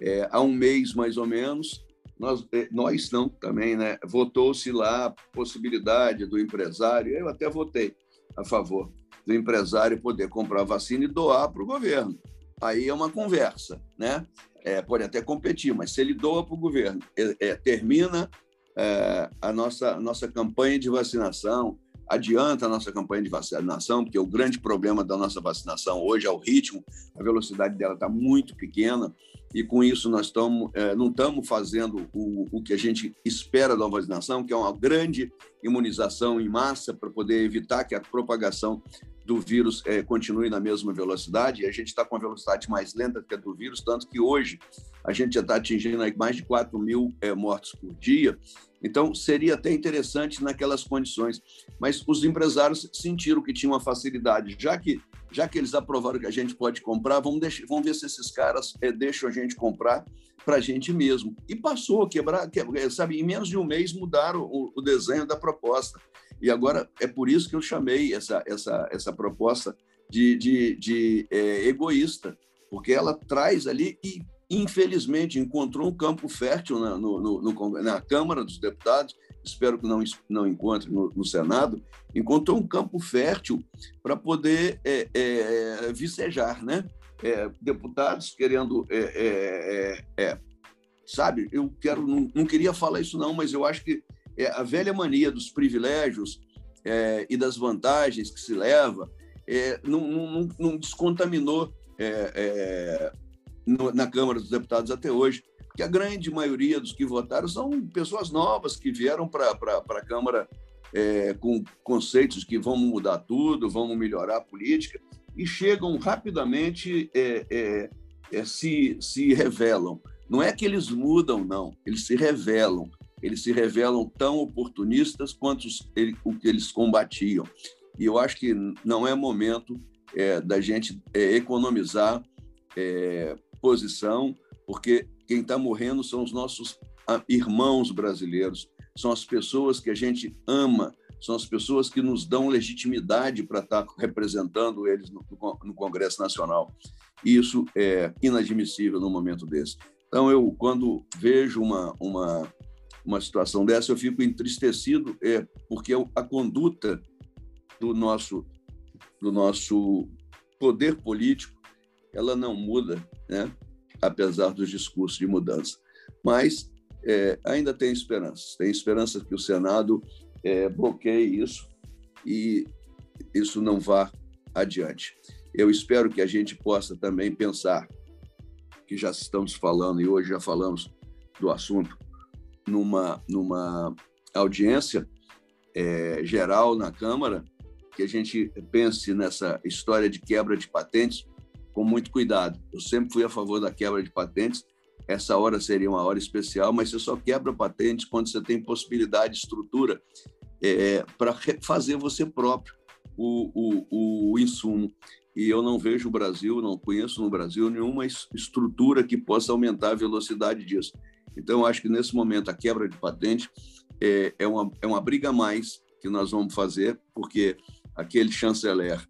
É, 0.00 0.28
há 0.30 0.40
um 0.40 0.52
mês 0.52 0.92
mais 0.92 1.16
ou 1.16 1.26
menos, 1.26 1.82
nós, 2.18 2.46
eh, 2.52 2.68
nós 2.70 3.10
não 3.10 3.28
também, 3.28 3.76
né? 3.76 3.96
Votou-se 4.04 4.70
lá 4.70 5.06
a 5.06 5.10
possibilidade 5.32 6.26
do 6.26 6.38
empresário, 6.38 7.16
eu 7.16 7.28
até 7.28 7.48
votei 7.48 7.94
a 8.36 8.44
favor 8.44 8.92
do 9.26 9.32
empresário 9.32 10.00
poder 10.00 10.28
comprar 10.28 10.64
vacina 10.64 11.04
e 11.04 11.08
doar 11.08 11.50
para 11.50 11.62
o 11.62 11.66
governo. 11.66 12.18
Aí 12.60 12.88
é 12.88 12.94
uma 12.94 13.10
conversa, 13.10 13.80
né? 13.98 14.26
É, 14.64 14.80
pode 14.80 15.04
até 15.04 15.20
competir, 15.20 15.74
mas 15.74 15.92
se 15.92 16.00
ele 16.00 16.14
doa 16.14 16.44
para 16.44 16.54
o 16.54 16.58
governo, 16.58 17.00
é, 17.16 17.36
é, 17.38 17.54
termina 17.54 18.30
é, 18.76 19.30
a 19.40 19.52
nossa, 19.52 20.00
nossa 20.00 20.26
campanha 20.26 20.78
de 20.78 20.88
vacinação, 20.88 21.78
adianta 22.08 22.66
a 22.66 22.68
nossa 22.68 22.90
campanha 22.90 23.22
de 23.22 23.28
vacinação, 23.28 24.04
porque 24.04 24.18
o 24.18 24.26
grande 24.26 24.58
problema 24.58 25.04
da 25.04 25.16
nossa 25.16 25.40
vacinação 25.40 26.02
hoje 26.02 26.26
é 26.26 26.30
o 26.30 26.38
ritmo, 26.38 26.82
a 27.18 27.22
velocidade 27.22 27.76
dela 27.76 27.94
está 27.94 28.08
muito 28.08 28.56
pequena, 28.56 29.14
e 29.54 29.62
com 29.62 29.84
isso 29.84 30.10
nós 30.10 30.30
tamo, 30.30 30.70
é, 30.74 30.96
não 30.96 31.08
estamos 31.08 31.46
fazendo 31.46 32.08
o, 32.12 32.48
o 32.50 32.62
que 32.62 32.72
a 32.72 32.76
gente 32.76 33.14
espera 33.24 33.76
da 33.76 33.86
vacinação, 33.86 34.44
que 34.44 34.52
é 34.52 34.56
uma 34.56 34.76
grande 34.76 35.32
imunização 35.62 36.40
em 36.40 36.48
massa 36.48 36.92
para 36.92 37.08
poder 37.08 37.44
evitar 37.44 37.84
que 37.84 37.94
a 37.94 38.00
propagação 38.00 38.82
do 39.24 39.40
vírus 39.40 39.82
é, 39.86 40.02
continue 40.02 40.50
na 40.50 40.60
mesma 40.60 40.92
velocidade, 40.92 41.62
e 41.62 41.66
a 41.66 41.72
gente 41.72 41.88
está 41.88 42.04
com 42.04 42.16
a 42.16 42.18
velocidade 42.18 42.68
mais 42.68 42.94
lenta 42.94 43.24
que 43.26 43.34
a 43.34 43.38
do 43.38 43.54
vírus, 43.54 43.80
tanto 43.80 44.08
que 44.08 44.20
hoje 44.20 44.58
a 45.04 45.12
gente 45.12 45.34
já 45.34 45.40
está 45.40 45.56
atingindo 45.56 45.98
mais 46.16 46.36
de 46.36 46.44
4 46.44 46.78
mil 46.78 47.14
é, 47.20 47.34
mortos 47.34 47.72
por 47.72 47.94
dia, 47.94 48.38
então, 48.84 49.14
seria 49.14 49.54
até 49.54 49.72
interessante 49.72 50.44
naquelas 50.44 50.84
condições. 50.84 51.40
Mas 51.80 52.04
os 52.06 52.22
empresários 52.22 52.86
sentiram 52.92 53.42
que 53.42 53.54
tinha 53.54 53.72
uma 53.72 53.80
facilidade. 53.80 54.54
Já 54.58 54.76
que, 54.76 55.00
já 55.32 55.48
que 55.48 55.56
eles 55.56 55.72
aprovaram 55.72 56.20
que 56.20 56.26
a 56.26 56.30
gente 56.30 56.54
pode 56.54 56.82
comprar, 56.82 57.18
vamos, 57.20 57.40
deixar, 57.40 57.64
vamos 57.66 57.86
ver 57.86 57.94
se 57.94 58.04
esses 58.04 58.30
caras 58.30 58.74
é, 58.82 58.92
deixam 58.92 59.26
a 59.26 59.32
gente 59.32 59.56
comprar 59.56 60.04
para 60.44 60.56
a 60.56 60.60
gente 60.60 60.92
mesmo. 60.92 61.34
E 61.48 61.56
passou 61.56 62.06
quebrar, 62.06 62.46
quebrar, 62.50 62.90
sabe, 62.90 63.18
em 63.18 63.22
menos 63.22 63.48
de 63.48 63.56
um 63.56 63.64
mês 63.64 63.94
mudaram 63.94 64.42
o, 64.42 64.70
o 64.76 64.82
desenho 64.82 65.26
da 65.26 65.34
proposta. 65.34 65.98
E 66.40 66.50
agora 66.50 66.88
é 67.00 67.06
por 67.06 67.28
isso 67.28 67.48
que 67.48 67.56
eu 67.56 67.62
chamei 67.62 68.14
essa, 68.14 68.42
essa, 68.46 68.88
essa 68.90 69.12
proposta 69.12 69.76
de, 70.10 70.36
de, 70.36 70.76
de 70.76 71.26
é, 71.30 71.66
egoísta, 71.66 72.36
porque 72.70 72.92
ela 72.92 73.14
traz 73.14 73.66
ali 73.66 73.98
e 74.04 74.22
infelizmente, 74.50 75.38
encontrou 75.38 75.88
um 75.88 75.94
campo 75.94 76.28
fértil 76.28 76.78
na, 76.78 76.96
no, 76.96 77.20
no, 77.20 77.82
na 77.82 78.00
Câmara 78.00 78.44
dos 78.44 78.58
Deputados, 78.58 79.14
espero 79.42 79.78
que 79.78 79.86
não, 79.86 80.02
não 80.28 80.46
encontre 80.46 80.90
no, 80.90 81.10
no 81.14 81.24
Senado, 81.24 81.82
encontrou 82.14 82.58
um 82.58 82.66
campo 82.66 82.98
fértil 82.98 83.64
para 84.02 84.16
poder 84.16 84.80
é, 84.84 85.08
é, 85.14 85.92
vicejar, 85.92 86.62
né? 86.64 86.86
É, 87.22 87.48
deputados 87.60 88.34
querendo, 88.36 88.86
é, 88.90 90.04
é, 90.16 90.24
é, 90.24 90.38
sabe, 91.06 91.48
eu 91.52 91.72
quero, 91.80 92.06
não, 92.06 92.30
não, 92.34 92.44
queria 92.44 92.74
falar 92.74 93.00
isso 93.00 93.16
não, 93.16 93.32
mas 93.32 93.52
eu 93.52 93.64
acho 93.64 93.82
que 93.82 94.02
a 94.54 94.62
velha 94.62 94.92
mania 94.92 95.30
dos 95.30 95.50
privilégios 95.50 96.40
e 97.28 97.36
das 97.36 97.56
vantagens 97.56 98.30
que 98.30 98.40
se 98.40 98.54
leva 98.54 99.10
não, 99.82 100.00
não, 100.00 100.48
não 100.58 100.76
descontaminou 100.76 101.72
no, 103.66 103.92
na 103.92 104.06
Câmara 104.06 104.38
dos 104.38 104.50
Deputados 104.50 104.90
até 104.90 105.10
hoje, 105.10 105.42
porque 105.68 105.82
a 105.82 105.88
grande 105.88 106.30
maioria 106.30 106.78
dos 106.78 106.92
que 106.92 107.04
votaram 107.04 107.48
são 107.48 107.70
pessoas 107.88 108.30
novas 108.30 108.76
que 108.76 108.92
vieram 108.92 109.26
para 109.26 109.50
a 109.50 110.04
Câmara 110.04 110.48
é, 110.94 111.34
com 111.34 111.64
conceitos 111.82 112.44
que 112.44 112.58
vão 112.58 112.76
mudar 112.76 113.18
tudo, 113.18 113.68
vão 113.68 113.94
melhorar 113.96 114.36
a 114.36 114.40
política, 114.40 115.00
e 115.36 115.44
chegam 115.44 115.98
rapidamente, 115.98 117.10
é, 117.12 117.44
é, 117.50 117.90
é, 118.32 118.44
se, 118.44 118.96
se 119.00 119.34
revelam. 119.34 120.00
Não 120.30 120.40
é 120.40 120.52
que 120.52 120.64
eles 120.64 120.88
mudam, 120.88 121.44
não, 121.44 121.76
eles 121.84 122.06
se 122.06 122.14
revelam. 122.14 122.88
Eles 123.24 123.42
se 123.42 123.52
revelam 123.52 124.06
tão 124.18 124.36
oportunistas 124.36 125.32
quanto 125.32 125.66
ele, 125.96 126.14
o 126.22 126.34
que 126.34 126.46
eles 126.46 126.70
combatiam. 126.70 127.46
E 127.98 128.04
eu 128.04 128.18
acho 128.18 128.36
que 128.36 128.54
não 128.84 129.08
é 129.08 129.14
momento 129.14 129.80
é, 130.14 130.42
da 130.42 130.60
gente 130.60 131.02
é, 131.14 131.34
economizar 131.34 132.22
é, 132.76 133.34
posição, 133.62 134.36
porque 134.66 135.08
quem 135.26 135.40
está 135.40 135.56
morrendo 135.56 136.04
são 136.04 136.22
os 136.22 136.32
nossos 136.32 136.78
irmãos 137.26 137.90
brasileiros, 137.90 138.68
são 138.94 139.10
as 139.10 139.24
pessoas 139.24 139.80
que 139.80 139.88
a 139.88 139.94
gente 139.94 140.36
ama, 140.46 140.94
são 141.18 141.34
as 141.34 141.46
pessoas 141.46 141.88
que 141.88 142.02
nos 142.02 142.26
dão 142.26 142.48
legitimidade 142.48 143.42
para 143.42 143.60
estar 143.60 143.86
representando 143.98 144.86
eles 144.86 145.08
no, 145.08 145.24
no 145.64 145.72
Congresso 145.72 146.20
Nacional. 146.20 146.70
Isso 147.24 147.64
é 147.74 148.12
inadmissível 148.22 149.00
no 149.00 149.08
momento 149.08 149.46
desse. 149.46 149.78
Então, 150.08 150.30
eu, 150.30 150.54
quando 150.58 151.02
vejo 151.16 151.62
uma, 151.62 151.94
uma, 151.98 152.46
uma 153.04 153.20
situação 153.20 153.64
dessa, 153.64 153.92
eu 153.92 153.96
fico 153.96 154.22
entristecido, 154.22 155.16
é, 155.22 155.46
porque 155.68 155.92
a 156.14 156.22
conduta 156.22 157.00
do 157.78 157.92
nosso, 157.92 158.46
do 159.20 159.30
nosso 159.30 160.08
poder 160.58 160.96
político 160.96 161.54
ela 162.14 162.34
não 162.36 162.54
muda, 162.54 163.04
né? 163.28 163.52
apesar 164.00 164.52
dos 164.54 164.70
discursos 164.70 165.18
de 165.18 165.26
mudança. 165.26 165.76
Mas 166.24 166.70
é, 167.04 167.38
ainda 167.44 167.74
tem 167.74 167.92
esperança. 167.92 168.56
Tem 168.56 168.70
esperança 168.70 169.24
que 169.24 169.34
o 169.34 169.38
Senado 169.38 170.02
é, 170.42 170.68
bloqueie 170.68 171.40
isso 171.40 171.68
e 172.24 172.66
isso 173.34 173.60
não 173.60 173.80
vá 173.80 174.10
adiante. 174.54 175.16
Eu 175.52 175.70
espero 175.70 176.08
que 176.08 176.22
a 176.22 176.26
gente 176.26 176.56
possa 176.56 176.96
também 176.96 177.34
pensar 177.34 177.88
que 178.86 178.96
já 178.96 179.10
estamos 179.10 179.54
falando 179.54 180.00
e 180.00 180.08
hoje 180.08 180.28
já 180.28 180.40
falamos 180.40 180.92
do 181.40 181.50
assunto 181.50 181.96
numa 182.66 183.22
numa 183.28 183.94
audiência 184.34 185.08
é, 185.74 186.20
geral 186.24 186.76
na 186.76 186.90
Câmara 186.90 187.44
que 187.96 188.02
a 188.02 188.08
gente 188.08 188.50
pense 188.70 189.14
nessa 189.14 189.60
história 189.64 190.10
de 190.10 190.20
quebra 190.20 190.56
de 190.56 190.68
patentes 190.68 191.26
com 191.72 191.84
muito 191.84 192.10
cuidado. 192.10 192.60
Eu 192.72 192.80
sempre 192.80 193.12
fui 193.12 193.24
a 193.24 193.28
favor 193.28 193.60
da 193.60 193.70
quebra 193.70 194.02
de 194.02 194.10
patentes. 194.10 194.64
Essa 195.06 195.36
hora 195.36 195.60
seria 195.60 195.90
uma 195.90 196.02
hora 196.02 196.18
especial, 196.18 196.72
mas 196.72 196.90
você 196.90 196.98
só 196.98 197.16
quebra 197.16 197.52
patentes 197.52 198.06
quando 198.06 198.28
você 198.28 198.40
tem 198.42 198.62
possibilidade, 198.62 199.36
estrutura 199.36 200.00
é, 200.62 201.04
para 201.18 201.36
fazer 201.62 201.96
você 201.96 202.24
próprio 202.24 202.74
o, 203.16 203.50
o, 203.54 204.32
o 204.32 204.38
insumo. 204.38 204.90
E 205.36 205.48
eu 205.48 205.62
não 205.62 205.78
vejo 205.78 206.08
o 206.08 206.12
Brasil, 206.12 206.62
não 206.62 206.78
conheço 206.78 207.20
no 207.20 207.28
Brasil 207.28 207.68
nenhuma 207.68 208.06
estrutura 208.06 209.02
que 209.02 209.16
possa 209.16 209.52
aumentar 209.52 209.90
a 209.90 209.96
velocidade 209.96 210.64
disso. 210.64 210.92
Então, 211.36 211.66
acho 211.66 211.82
que 211.82 211.88
nesse 211.88 212.14
momento 212.14 212.50
a 212.50 212.54
quebra 212.54 212.88
de 212.88 212.96
patente 212.96 213.48
é, 214.00 214.34
é, 214.38 214.46
uma, 214.46 214.70
é 214.80 214.86
uma 214.86 215.00
briga 215.00 215.30
a 215.30 215.32
mais 215.32 215.80
que 216.00 216.08
nós 216.08 216.30
vamos 216.30 216.54
fazer, 216.54 217.00
porque 217.14 217.56
aquele 217.96 218.30
chanceler, 218.30 219.00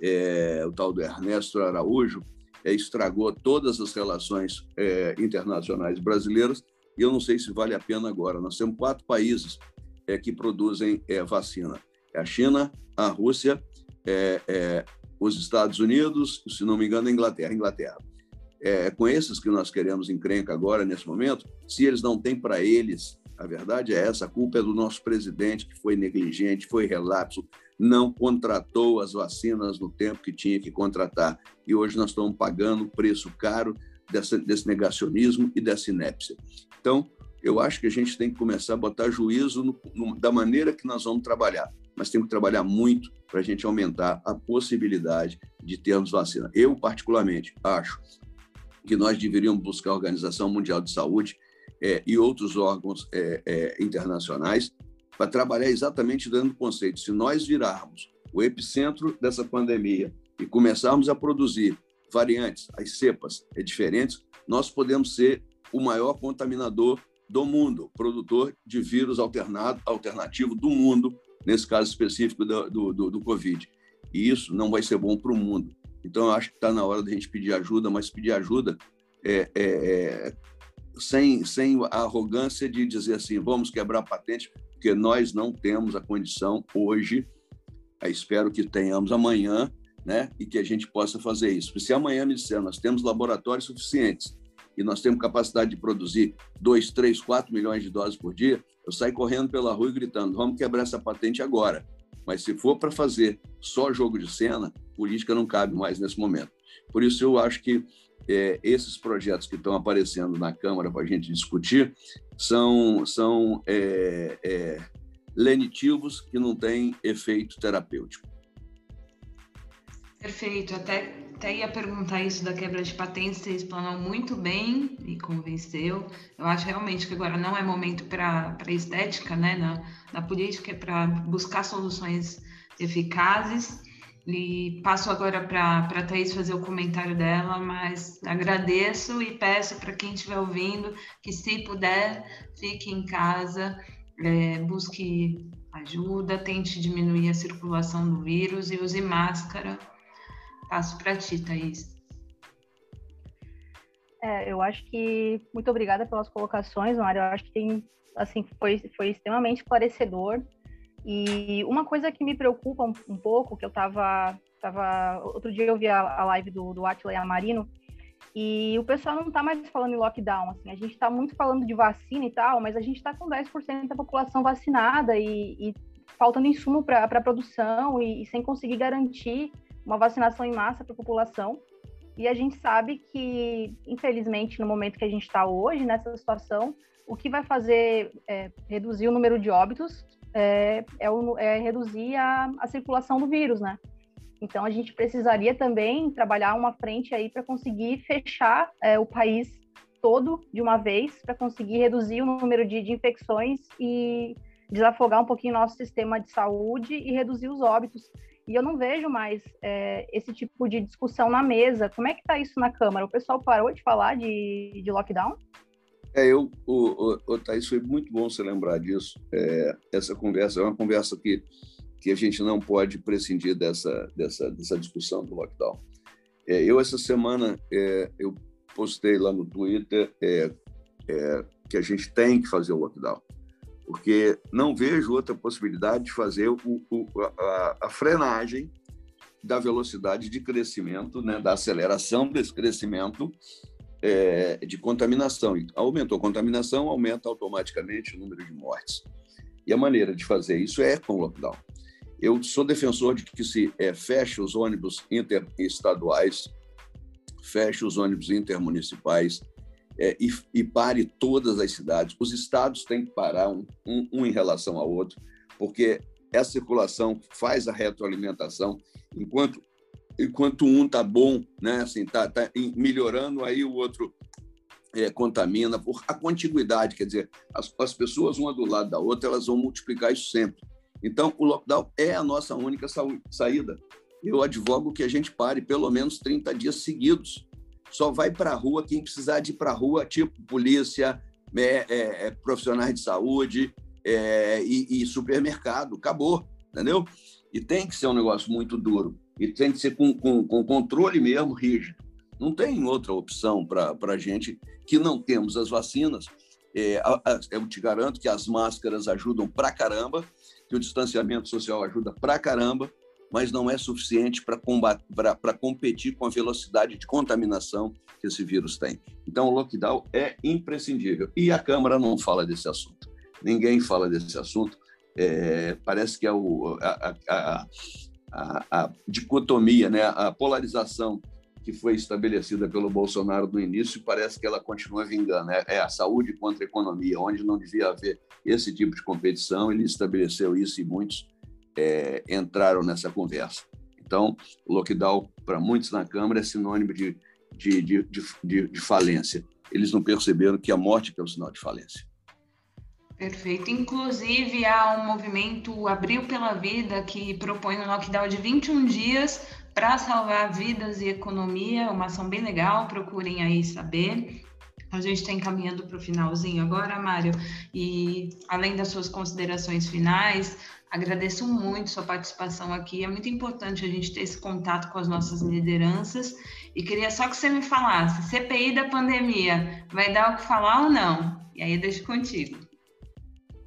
é, 0.00 0.64
o 0.66 0.72
tal 0.72 0.92
do 0.92 1.02
Ernesto 1.02 1.58
Araújo, 1.58 2.22
é, 2.64 2.72
estragou 2.72 3.32
todas 3.32 3.80
as 3.80 3.92
relações 3.92 4.66
é, 4.76 5.14
internacionais 5.18 5.98
brasileiras 5.98 6.62
e 6.98 7.02
eu 7.02 7.12
não 7.12 7.20
sei 7.20 7.38
se 7.38 7.52
vale 7.52 7.74
a 7.74 7.78
pena 7.78 8.08
agora. 8.08 8.40
Nós 8.40 8.56
temos 8.56 8.76
quatro 8.76 9.04
países 9.04 9.58
é, 10.06 10.16
que 10.18 10.32
produzem 10.32 11.02
é, 11.08 11.22
vacina: 11.22 11.78
é 12.14 12.20
a 12.20 12.24
China, 12.24 12.72
a 12.96 13.08
Rússia, 13.08 13.62
é, 14.06 14.84
os 15.20 15.36
Estados 15.36 15.78
Unidos, 15.78 16.42
se 16.48 16.64
não 16.64 16.76
me 16.76 16.86
engano, 16.86 17.08
a 17.08 17.10
Inglaterra. 17.10 17.52
Inglaterra. 17.52 17.98
É 18.66 18.90
com 18.90 19.06
esses 19.06 19.38
que 19.38 19.48
nós 19.48 19.70
queremos 19.70 20.10
encrenca 20.10 20.52
agora, 20.52 20.84
nesse 20.84 21.06
momento, 21.06 21.48
se 21.68 21.84
eles 21.84 22.02
não 22.02 22.18
têm 22.18 22.34
para 22.34 22.60
eles, 22.60 23.16
a 23.38 23.46
verdade 23.46 23.94
é 23.94 23.98
essa, 23.98 24.24
a 24.24 24.28
culpa 24.28 24.58
é 24.58 24.62
do 24.62 24.74
nosso 24.74 25.04
presidente, 25.04 25.68
que 25.68 25.78
foi 25.78 25.94
negligente, 25.94 26.66
foi 26.66 26.84
relapso, 26.84 27.46
não 27.78 28.12
contratou 28.12 28.98
as 28.98 29.12
vacinas 29.12 29.78
no 29.78 29.88
tempo 29.88 30.20
que 30.20 30.32
tinha 30.32 30.58
que 30.58 30.72
contratar. 30.72 31.38
E 31.64 31.76
hoje 31.76 31.96
nós 31.96 32.10
estamos 32.10 32.36
pagando 32.36 32.82
o 32.82 32.90
preço 32.90 33.30
caro 33.38 33.72
dessa, 34.10 34.36
desse 34.36 34.66
negacionismo 34.66 35.52
e 35.54 35.60
dessa 35.60 35.92
inépcia. 35.92 36.36
Então, 36.80 37.08
eu 37.44 37.60
acho 37.60 37.80
que 37.80 37.86
a 37.86 37.90
gente 37.90 38.18
tem 38.18 38.32
que 38.32 38.36
começar 38.36 38.74
a 38.74 38.76
botar 38.76 39.12
juízo 39.12 39.62
no, 39.62 39.80
no, 39.94 40.16
da 40.16 40.32
maneira 40.32 40.72
que 40.72 40.88
nós 40.88 41.04
vamos 41.04 41.22
trabalhar, 41.22 41.72
mas 41.94 42.10
temos 42.10 42.26
que 42.26 42.30
trabalhar 42.30 42.64
muito 42.64 43.12
para 43.30 43.38
a 43.38 43.44
gente 43.44 43.64
aumentar 43.64 44.20
a 44.24 44.34
possibilidade 44.34 45.38
de 45.62 45.78
termos 45.78 46.10
vacina. 46.10 46.50
Eu, 46.52 46.74
particularmente, 46.74 47.54
acho 47.62 48.00
que 48.86 48.96
nós 48.96 49.18
deveríamos 49.18 49.62
buscar 49.62 49.90
a 49.90 49.94
Organização 49.94 50.48
Mundial 50.48 50.80
de 50.80 50.90
Saúde 50.90 51.36
é, 51.82 52.02
e 52.06 52.16
outros 52.16 52.56
órgãos 52.56 53.08
é, 53.12 53.42
é, 53.44 53.76
internacionais 53.82 54.72
para 55.18 55.26
trabalhar 55.26 55.68
exatamente 55.68 56.30
dando 56.30 56.52
o 56.52 56.54
conceito. 56.54 57.00
Se 57.00 57.12
nós 57.12 57.46
virarmos 57.46 58.10
o 58.32 58.42
epicentro 58.42 59.16
dessa 59.20 59.44
pandemia 59.44 60.14
e 60.40 60.46
começarmos 60.46 61.08
a 61.08 61.14
produzir 61.14 61.76
variantes, 62.12 62.68
as 62.74 62.98
cepas 62.98 63.44
é 63.54 63.62
diferentes, 63.62 64.22
nós 64.46 64.70
podemos 64.70 65.14
ser 65.14 65.42
o 65.72 65.80
maior 65.80 66.14
contaminador 66.14 67.00
do 67.28 67.44
mundo, 67.44 67.90
produtor 67.96 68.54
de 68.64 68.80
vírus 68.80 69.18
alternado, 69.18 69.80
alternativo 69.84 70.54
do 70.54 70.70
mundo, 70.70 71.18
nesse 71.44 71.66
caso 71.66 71.90
específico 71.90 72.44
do, 72.44 72.70
do, 72.70 72.92
do, 72.92 73.10
do 73.10 73.20
Covid. 73.20 73.68
E 74.14 74.28
isso 74.28 74.54
não 74.54 74.70
vai 74.70 74.82
ser 74.82 74.96
bom 74.96 75.16
para 75.16 75.32
o 75.32 75.36
mundo. 75.36 75.74
Então, 76.06 76.26
eu 76.26 76.32
acho 76.32 76.50
que 76.50 76.56
está 76.56 76.72
na 76.72 76.84
hora 76.84 77.02
da 77.02 77.10
gente 77.10 77.28
pedir 77.28 77.52
ajuda, 77.52 77.90
mas 77.90 78.10
pedir 78.10 78.32
ajuda 78.32 78.76
é, 79.24 79.50
é, 79.54 79.64
é, 79.64 80.36
sem, 80.98 81.44
sem 81.44 81.78
a 81.90 82.02
arrogância 82.02 82.68
de 82.68 82.86
dizer 82.86 83.14
assim, 83.14 83.40
vamos 83.40 83.70
quebrar 83.70 83.98
a 83.98 84.02
patente, 84.02 84.50
porque 84.72 84.94
nós 84.94 85.32
não 85.32 85.52
temos 85.52 85.96
a 85.96 86.00
condição 86.00 86.64
hoje, 86.72 87.26
espero 88.04 88.50
que 88.52 88.62
tenhamos 88.62 89.10
amanhã, 89.10 89.70
né, 90.04 90.30
e 90.38 90.46
que 90.46 90.58
a 90.58 90.62
gente 90.62 90.86
possa 90.86 91.18
fazer 91.18 91.50
isso. 91.50 91.68
Porque 91.68 91.80
se 91.80 91.92
amanhã 91.92 92.24
me 92.24 92.34
disser, 92.34 92.62
nós 92.62 92.78
temos 92.78 93.02
laboratórios 93.02 93.64
suficientes, 93.64 94.36
e 94.78 94.84
nós 94.84 95.00
temos 95.00 95.18
capacidade 95.18 95.70
de 95.70 95.76
produzir 95.76 96.34
2, 96.60 96.90
3, 96.92 97.20
4 97.20 97.52
milhões 97.52 97.82
de 97.82 97.90
doses 97.90 98.16
por 98.16 98.34
dia, 98.34 98.62
eu 98.86 98.92
saio 98.92 99.12
correndo 99.12 99.48
pela 99.48 99.72
rua 99.72 99.88
e 99.88 99.92
gritando: 99.92 100.36
vamos 100.36 100.56
quebrar 100.56 100.82
essa 100.82 100.98
patente 100.98 101.42
agora. 101.42 101.84
Mas 102.26 102.44
se 102.44 102.56
for 102.56 102.78
para 102.78 102.90
fazer 102.90 103.40
só 103.60 103.92
jogo 103.92 104.18
de 104.18 104.30
cena, 104.30 104.72
política 104.96 105.34
não 105.34 105.46
cabe 105.46 105.74
mais 105.74 105.98
nesse 105.98 106.18
momento. 106.18 106.50
Por 106.90 107.02
isso, 107.02 107.22
eu 107.22 107.38
acho 107.38 107.62
que 107.62 107.84
é, 108.28 108.58
esses 108.62 108.96
projetos 108.96 109.46
que 109.46 109.56
estão 109.56 109.74
aparecendo 109.74 110.38
na 110.38 110.52
Câmara 110.52 110.90
para 110.90 111.02
a 111.02 111.06
gente 111.06 111.32
discutir 111.32 111.94
são, 112.36 113.04
são 113.06 113.62
é, 113.66 114.38
é, 114.44 114.82
lenitivos 115.36 116.20
que 116.20 116.38
não 116.38 116.54
têm 116.54 116.94
efeito 117.02 117.60
terapêutico. 117.60 118.26
Perfeito. 120.18 120.74
Até 120.74 121.26
até 121.36 121.54
ia 121.54 121.68
perguntar 121.68 122.22
isso 122.22 122.42
da 122.42 122.54
quebra 122.54 122.82
de 122.82 122.94
patentes, 122.94 123.42
você 123.42 123.50
explanou 123.50 124.00
muito 124.00 124.34
bem 124.34 124.96
e 125.04 125.18
convenceu. 125.18 126.06
Eu 126.38 126.46
acho 126.46 126.64
realmente 126.64 127.06
que 127.06 127.12
agora 127.12 127.36
não 127.36 127.54
é 127.54 127.62
momento 127.62 128.04
para 128.04 128.56
estética, 128.68 129.36
né? 129.36 129.54
Na, 129.54 129.82
na 130.14 130.22
política 130.22 130.70
é 130.70 130.74
para 130.74 131.06
buscar 131.06 131.62
soluções 131.62 132.42
eficazes. 132.80 133.82
E 134.26 134.80
passo 134.82 135.10
agora 135.10 135.46
para 135.46 135.86
a 135.86 136.02
Thaís 136.02 136.34
fazer 136.34 136.52
o 136.52 136.60
comentário 136.60 137.16
dela, 137.16 137.58
mas 137.58 138.20
agradeço 138.24 139.22
e 139.22 139.38
peço 139.38 139.76
para 139.76 139.94
quem 139.94 140.14
estiver 140.14 140.38
ouvindo 140.38 140.94
que, 141.22 141.32
se 141.32 141.62
puder, 141.62 142.24
fique 142.58 142.90
em 142.90 143.06
casa, 143.06 143.78
é, 144.24 144.58
busque 144.58 145.48
ajuda, 145.72 146.38
tente 146.38 146.80
diminuir 146.80 147.28
a 147.28 147.34
circulação 147.34 148.10
do 148.10 148.22
vírus 148.22 148.72
e 148.72 148.76
use 148.76 149.00
máscara 149.00 149.78
Passo 150.68 150.98
para 150.98 151.16
ti, 151.16 151.38
Thaís. 151.38 151.96
É, 154.22 154.50
eu 154.50 154.60
acho 154.60 154.84
que 154.86 155.40
muito 155.54 155.70
obrigada 155.70 156.06
pelas 156.06 156.28
colocações, 156.28 156.98
Mário. 156.98 157.20
Eu 157.20 157.24
acho 157.24 157.44
que 157.44 157.52
tem, 157.52 157.84
assim, 158.16 158.44
foi, 158.58 158.78
foi 158.96 159.10
extremamente 159.10 159.58
esclarecedor. 159.58 160.42
E 161.08 161.62
uma 161.64 161.84
coisa 161.84 162.10
que 162.10 162.24
me 162.24 162.36
preocupa 162.36 162.82
um, 162.82 162.92
um 163.08 163.16
pouco, 163.16 163.56
que 163.56 163.64
eu 163.64 163.68
estava 163.68 164.36
tava, 164.60 165.22
outro 165.22 165.52
dia 165.52 165.66
eu 165.66 165.76
vi 165.76 165.86
a, 165.86 166.00
a 166.00 166.24
live 166.24 166.50
do, 166.50 166.74
do 166.74 166.84
Atila 166.84 167.14
e 167.14 167.24
Marino, 167.24 167.68
e 168.34 168.76
o 168.78 168.84
pessoal 168.84 169.14
não 169.14 169.28
está 169.28 169.40
mais 169.40 169.66
falando 169.68 169.94
em 169.94 169.96
lockdown, 169.96 170.50
assim, 170.50 170.70
a 170.70 170.74
gente 170.74 170.92
está 170.92 171.08
muito 171.08 171.36
falando 171.36 171.64
de 171.64 171.74
vacina 171.74 172.24
e 172.24 172.30
tal, 172.30 172.60
mas 172.60 172.76
a 172.76 172.80
gente 172.80 172.96
está 172.96 173.14
com 173.14 173.28
10% 173.28 173.86
da 173.86 173.94
população 173.94 174.42
vacinada 174.42 175.16
e, 175.16 175.56
e 175.58 175.74
faltando 176.18 176.46
insumo 176.46 176.82
para 176.82 177.04
a 177.04 177.20
produção 177.22 178.02
e, 178.02 178.22
e 178.22 178.26
sem 178.26 178.42
conseguir 178.42 178.76
garantir 178.76 179.52
uma 179.84 179.96
vacinação 179.96 180.44
em 180.44 180.52
massa 180.52 180.84
para 180.84 180.92
a 180.92 180.96
população. 180.96 181.60
E 182.16 182.26
a 182.26 182.34
gente 182.34 182.56
sabe 182.56 182.98
que, 183.12 183.74
infelizmente, 183.86 184.58
no 184.58 184.66
momento 184.66 184.98
que 184.98 185.04
a 185.04 185.08
gente 185.08 185.22
está 185.22 185.46
hoje, 185.46 185.84
nessa 185.84 186.16
situação, 186.16 186.74
o 187.06 187.14
que 187.14 187.30
vai 187.30 187.44
fazer 187.44 188.10
é, 188.26 188.50
reduzir 188.68 189.06
o 189.06 189.12
número 189.12 189.38
de 189.38 189.50
óbitos 189.50 190.04
é, 190.38 190.84
é, 191.00 191.10
o, 191.10 191.38
é 191.38 191.58
reduzir 191.58 192.14
a, 192.14 192.52
a, 192.58 192.66
circulação 192.66 193.18
do 193.18 193.26
vírus, 193.26 193.58
né? 193.58 193.78
Então, 194.38 194.66
a 194.66 194.70
gente 194.70 194.92
precisaria 194.92 195.54
também 195.54 196.10
trabalhar 196.10 196.54
uma 196.54 196.74
frente 196.74 197.14
aí 197.14 197.30
para 197.30 197.42
conseguir 197.42 198.00
fechar 198.00 198.70
é, 198.82 198.98
o 198.98 199.06
país 199.06 199.58
todo 200.02 200.44
de 200.52 200.60
uma 200.60 200.76
vez, 200.76 201.22
para 201.22 201.34
conseguir 201.34 201.78
reduzir 201.78 202.20
o 202.20 202.26
número 202.26 202.66
de, 202.66 202.82
de 202.82 202.92
infecções 202.92 203.60
e 203.80 204.36
desafogar 204.70 205.22
um 205.22 205.24
pouquinho 205.24 205.54
nosso 205.54 205.74
sistema 205.74 206.20
de 206.20 206.30
saúde 206.30 206.94
e 206.94 207.12
reduzir 207.12 207.48
os 207.48 207.62
óbitos. 207.62 208.02
E 208.46 208.54
eu 208.54 208.62
não 208.62 208.76
vejo 208.76 209.08
mais 209.08 209.42
é, 209.62 210.06
esse 210.12 210.34
tipo 210.34 210.68
de 210.68 210.82
discussão 210.82 211.30
na 211.30 211.42
mesa. 211.42 211.88
Como 211.88 212.08
é 212.08 212.12
que 212.12 212.20
está 212.20 212.38
isso 212.38 212.60
na 212.60 212.70
Câmara? 212.70 213.06
O 213.06 213.10
pessoal 213.10 213.40
parou 213.40 213.72
de 213.72 213.82
falar 213.82 214.16
de, 214.16 214.82
de 214.84 214.92
lockdown? 214.92 215.34
É, 216.16 216.26
eu, 216.26 216.50
o, 216.66 217.12
o, 217.12 217.34
o 217.34 217.38
Thaís, 217.38 217.68
foi 217.68 217.78
muito 217.78 218.10
bom 218.10 218.30
você 218.30 218.42
lembrar 218.42 218.78
disso. 218.78 219.20
É, 219.30 219.76
essa 219.92 220.14
conversa 220.14 220.60
é 220.60 220.62
uma 220.62 220.74
conversa 220.74 221.14
que, 221.14 221.44
que 222.00 222.10
a 222.10 222.14
gente 222.14 222.42
não 222.42 222.58
pode 222.58 222.96
prescindir 222.96 223.54
dessa, 223.54 224.10
dessa, 224.16 224.50
dessa 224.50 224.78
discussão 224.78 225.22
do 225.22 225.34
lockdown. 225.34 225.78
É, 226.48 226.64
eu, 226.64 226.80
essa 226.80 226.96
semana, 226.96 227.58
é, 227.70 228.10
eu 228.18 228.34
postei 228.74 229.18
lá 229.18 229.30
no 229.30 229.44
Twitter 229.44 230.10
é, 230.22 230.50
é, 231.06 231.44
que 231.68 231.76
a 231.76 231.82
gente 231.82 232.10
tem 232.10 232.40
que 232.40 232.48
fazer 232.48 232.72
o 232.72 232.78
lockdown, 232.78 233.20
porque 233.84 234.38
não 234.50 234.74
vejo 234.74 235.12
outra 235.12 235.34
possibilidade 235.34 236.04
de 236.04 236.12
fazer 236.12 236.48
o, 236.48 236.56
o, 236.64 237.06
a, 237.20 237.76
a, 237.82 237.90
frenagem 237.90 238.72
da 239.44 239.58
velocidade 239.58 240.30
de 240.30 240.40
crescimento, 240.40 241.20
né, 241.20 241.38
da 241.40 241.52
aceleração 241.52 242.26
desse 242.26 242.54
crescimento 242.54 243.30
é, 244.06 244.58
de 244.64 244.78
contaminação. 244.78 245.56
Aumentou 245.74 246.16
a 246.16 246.20
contaminação, 246.20 246.88
aumenta 246.88 247.28
automaticamente 247.28 248.16
o 248.16 248.20
número 248.20 248.44
de 248.44 248.52
mortes. 248.52 249.02
E 249.66 249.72
a 249.72 249.76
maneira 249.76 250.14
de 250.14 250.24
fazer 250.24 250.58
isso 250.58 250.80
é 250.80 250.96
com 250.96 251.16
lockdown. 251.16 251.56
Eu 252.20 252.40
sou 252.40 252.64
defensor 252.64 253.16
de 253.16 253.24
que 253.24 253.42
se 253.42 253.72
é, 253.76 253.92
feche 253.92 254.40
os 254.40 254.54
ônibus 254.54 255.04
interestaduais, 255.10 256.48
feche 257.42 257.84
os 257.84 257.98
ônibus 257.98 258.30
intermunicipais 258.30 259.42
é, 259.98 260.16
e, 260.20 260.28
e, 260.54 260.62
pare 260.62 261.04
todas 261.04 261.58
as 261.58 261.72
cidades. 261.72 262.14
Os 262.20 262.32
estados 262.32 262.84
têm 262.84 263.04
que 263.04 263.10
parar 263.10 263.48
um, 263.48 263.66
um, 263.84 264.08
um 264.12 264.26
em 264.26 264.30
relação 264.30 264.78
ao 264.78 264.88
outro, 264.88 265.20
porque 265.58 266.00
essa 266.32 266.52
circulação 266.52 267.20
faz 267.30 267.66
a 267.66 267.72
retroalimentação. 267.72 268.78
Enquanto 269.16 269.60
enquanto 270.18 270.64
um 270.64 270.88
tá 270.88 271.02
bom, 271.02 271.42
né, 271.60 271.82
assim, 271.82 272.04
tá, 272.04 272.28
tá 272.28 272.50
melhorando, 272.74 273.44
aí 273.44 273.64
o 273.64 273.74
outro 273.74 274.14
é, 274.94 275.10
contamina 275.10 275.78
por 275.78 276.02
a 276.08 276.14
contiguidade, 276.14 276.96
quer 276.96 277.04
dizer, 277.04 277.30
as, 277.54 277.72
as 277.78 277.92
pessoas 277.92 278.38
uma 278.38 278.54
do 278.54 278.64
lado 278.64 278.90
da 278.90 278.98
outra, 278.98 279.28
elas 279.28 279.46
vão 279.46 279.56
multiplicar 279.56 280.12
isso 280.12 280.30
sempre. 280.30 280.62
Então, 281.02 281.32
o 281.38 281.44
lockdown 281.44 281.90
é 281.98 282.14
a 282.14 282.24
nossa 282.24 282.54
única 282.54 282.86
saída. 283.30 283.78
Eu 284.22 284.42
advogo 284.42 284.92
que 284.92 285.02
a 285.02 285.08
gente 285.08 285.30
pare 285.30 285.60
pelo 285.60 285.90
menos 285.90 286.18
30 286.18 286.54
dias 286.54 286.76
seguidos. 286.76 287.46
Só 287.90 288.10
vai 288.10 288.30
para 288.30 288.52
a 288.52 288.54
rua 288.54 288.84
quem 288.84 289.02
precisar 289.02 289.40
de 289.40 289.52
ir 289.52 289.54
para 289.54 289.70
a 289.70 289.74
rua, 289.74 290.04
tipo 290.04 290.42
polícia, 290.42 291.22
é, 291.54 291.62
é, 291.62 292.26
é, 292.26 292.30
profissionais 292.30 292.94
de 292.94 293.00
saúde 293.00 293.72
é, 294.04 294.62
e, 294.64 295.02
e 295.02 295.06
supermercado. 295.06 295.94
Acabou, 295.96 296.48
entendeu? 296.70 297.04
E 297.52 297.60
tem 297.60 297.86
que 297.86 297.94
ser 297.94 298.06
um 298.06 298.14
negócio 298.14 298.50
muito 298.50 298.76
duro. 298.76 299.18
E 299.38 299.48
tem 299.48 299.72
que 299.72 299.78
ser 299.78 299.96
com, 299.96 300.14
com, 300.14 300.46
com 300.46 300.64
controle 300.64 301.20
mesmo 301.20 301.52
rígido. 301.52 301.96
Não 302.38 302.54
tem 302.54 302.84
outra 302.84 303.12
opção 303.12 303.66
para 303.66 303.96
a 304.12 304.18
gente 304.18 304.58
que 304.86 304.98
não 304.98 305.20
temos 305.20 305.56
as 305.56 305.68
vacinas. 305.68 306.26
É, 306.74 307.02
eu 307.50 307.66
te 307.66 307.80
garanto 307.80 308.20
que 308.20 308.28
as 308.28 308.46
máscaras 308.46 309.08
ajudam 309.08 309.48
pra 309.48 309.72
caramba, 309.72 310.24
que 310.68 310.76
o 310.76 310.78
distanciamento 310.78 311.48
social 311.48 311.82
ajuda 311.82 312.12
pra 312.12 312.38
caramba, 312.38 312.90
mas 313.32 313.50
não 313.50 313.70
é 313.70 313.78
suficiente 313.78 314.44
para 314.44 315.54
competir 315.54 316.14
com 316.16 316.26
a 316.26 316.30
velocidade 316.30 316.96
de 316.96 317.06
contaminação 317.06 317.92
que 318.20 318.26
esse 318.26 318.44
vírus 318.44 318.78
tem. 318.78 319.00
Então, 319.26 319.48
o 319.48 319.50
lockdown 319.50 320.06
é 320.12 320.36
imprescindível. 320.44 321.30
E 321.36 321.50
a 321.50 321.58
Câmara 321.58 321.98
não 321.98 322.18
fala 322.18 322.46
desse 322.46 322.68
assunto. 322.68 323.10
Ninguém 323.42 323.80
fala 323.80 324.08
desse 324.08 324.38
assunto. 324.38 324.78
É, 325.16 325.76
parece 325.84 326.18
que 326.18 326.26
é 326.26 326.32
o, 326.32 326.78
a, 326.80 327.16
a, 327.28 327.66
a, 328.32 328.92
dicotomia, 329.06 329.88
né? 329.88 330.02
a 330.02 330.32
polarização 330.32 331.20
que 331.62 331.72
foi 331.72 331.94
estabelecida 331.94 332.68
pelo 332.68 332.88
Bolsonaro 332.88 333.48
no 333.48 333.58
início, 333.58 334.00
parece 334.02 334.38
que 334.38 334.46
ela 334.46 334.60
continua 334.60 335.04
vingando. 335.04 335.50
É, 335.50 335.64
é 335.66 335.80
a 335.80 335.88
saúde 335.88 336.32
contra 336.34 336.64
a 336.64 336.68
economia, 336.68 337.18
onde 337.18 337.42
não 337.42 337.58
devia 337.58 337.88
haver 337.88 338.20
esse 338.44 338.72
tipo 338.72 338.94
de 338.94 339.02
competição, 339.02 339.72
ele 339.72 339.82
estabeleceu 339.82 340.56
isso 340.56 340.80
e 340.80 340.84
muitos 340.84 341.26
é, 341.76 342.22
entraram 342.28 342.82
nessa 342.82 343.10
conversa. 343.10 343.62
Então, 343.98 344.36
lockdown, 344.68 345.28
para 345.44 345.58
muitos 345.58 345.90
na 345.90 346.04
Câmara, 346.04 346.38
é 346.38 346.42
sinônimo 346.44 346.94
de, 346.94 347.16
de, 347.56 347.82
de, 347.82 348.08
de, 348.44 348.68
de 348.68 348.80
falência. 348.80 349.44
Eles 349.72 349.92
não 349.92 350.00
perceberam 350.00 350.58
que 350.58 350.70
a 350.70 350.76
morte 350.76 351.12
é 351.18 351.22
o 351.22 351.26
sinal 351.26 351.50
de 351.50 351.58
falência. 351.58 352.06
Perfeito. 353.16 353.70
Inclusive, 353.70 354.66
há 354.66 354.98
um 354.98 355.06
movimento 355.06 355.88
Abril 355.88 356.26
pela 356.26 356.52
Vida 356.52 357.02
que 357.02 357.32
propõe 357.34 357.78
um 357.78 357.86
lockdown 357.86 358.28
de 358.28 358.36
21 358.36 358.84
dias 358.84 359.46
para 359.74 359.96
salvar 359.96 360.52
vidas 360.52 361.00
e 361.00 361.08
economia. 361.08 361.90
Uma 361.90 362.06
ação 362.06 362.28
bem 362.28 362.42
legal, 362.42 362.86
procurem 362.88 363.42
aí 363.42 363.64
saber. 363.64 364.42
A 364.92 365.00
gente 365.00 365.20
está 365.20 365.32
encaminhando 365.32 365.86
para 365.86 365.96
o 365.96 366.00
finalzinho 366.00 366.62
agora, 366.62 366.98
Mário, 367.00 367.32
e 367.74 368.30
além 368.48 368.76
das 368.76 368.88
suas 368.88 369.08
considerações 369.08 369.88
finais, 369.88 370.58
agradeço 370.90 371.46
muito 371.46 371.90
sua 371.90 372.04
participação 372.04 372.72
aqui. 372.72 373.02
É 373.02 373.08
muito 373.08 373.28
importante 373.28 373.84
a 373.84 373.88
gente 373.88 374.12
ter 374.12 374.20
esse 374.20 374.38
contato 374.38 374.90
com 374.92 374.98
as 374.98 375.08
nossas 375.08 375.42
lideranças. 375.42 376.34
E 376.74 376.82
queria 376.82 377.10
só 377.10 377.28
que 377.28 377.36
você 377.36 377.48
me 377.48 377.62
falasse: 377.62 378.30
CPI 378.30 378.74
da 378.74 378.84
pandemia, 378.88 379.84
vai 379.90 380.12
dar 380.12 380.32
o 380.32 380.36
que 380.36 380.42
falar 380.42 380.82
ou 380.82 380.90
não? 380.90 381.40
E 381.54 381.62
aí 381.62 381.74
eu 381.74 381.80
deixo 381.80 382.04
contigo. 382.04 382.65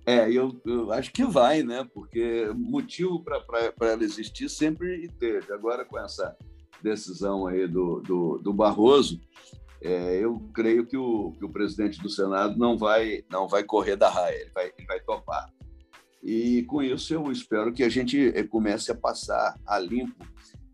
É, 0.09 0.27
eu, 0.31 0.59
eu, 0.65 0.91
acho 0.91 1.13
que 1.13 1.23
vai, 1.23 1.61
né? 1.61 1.87
Porque 1.93 2.51
motivo 2.55 3.23
para 3.23 3.43
ela 3.81 4.03
existir 4.03 4.49
sempre 4.49 5.07
teve. 5.19 5.53
Agora, 5.53 5.85
com 5.85 5.99
essa 5.99 6.35
decisão 6.81 7.45
aí 7.45 7.67
do, 7.67 8.01
do, 8.01 8.39
do 8.39 8.51
Barroso, 8.51 9.21
é, 9.79 10.15
eu 10.15 10.39
creio 10.51 10.87
que 10.87 10.97
o, 10.97 11.33
que 11.33 11.45
o 11.45 11.51
presidente 11.51 12.01
do 12.01 12.09
Senado 12.09 12.57
não 12.57 12.75
vai, 12.75 13.23
não 13.31 13.47
vai 13.47 13.63
correr 13.63 13.97
da 13.97 14.09
raia, 14.09 14.35
ele 14.35 14.49
vai, 14.51 14.73
ele 14.75 14.87
vai 14.87 14.99
topar. 14.99 15.47
E 16.23 16.63
com 16.63 16.81
isso 16.81 17.13
eu 17.13 17.31
espero 17.31 17.71
que 17.71 17.83
a 17.83 17.89
gente 17.89 18.31
eh, 18.35 18.43
comece 18.43 18.91
a 18.91 18.95
passar 18.95 19.59
a 19.63 19.77
limpo 19.77 20.25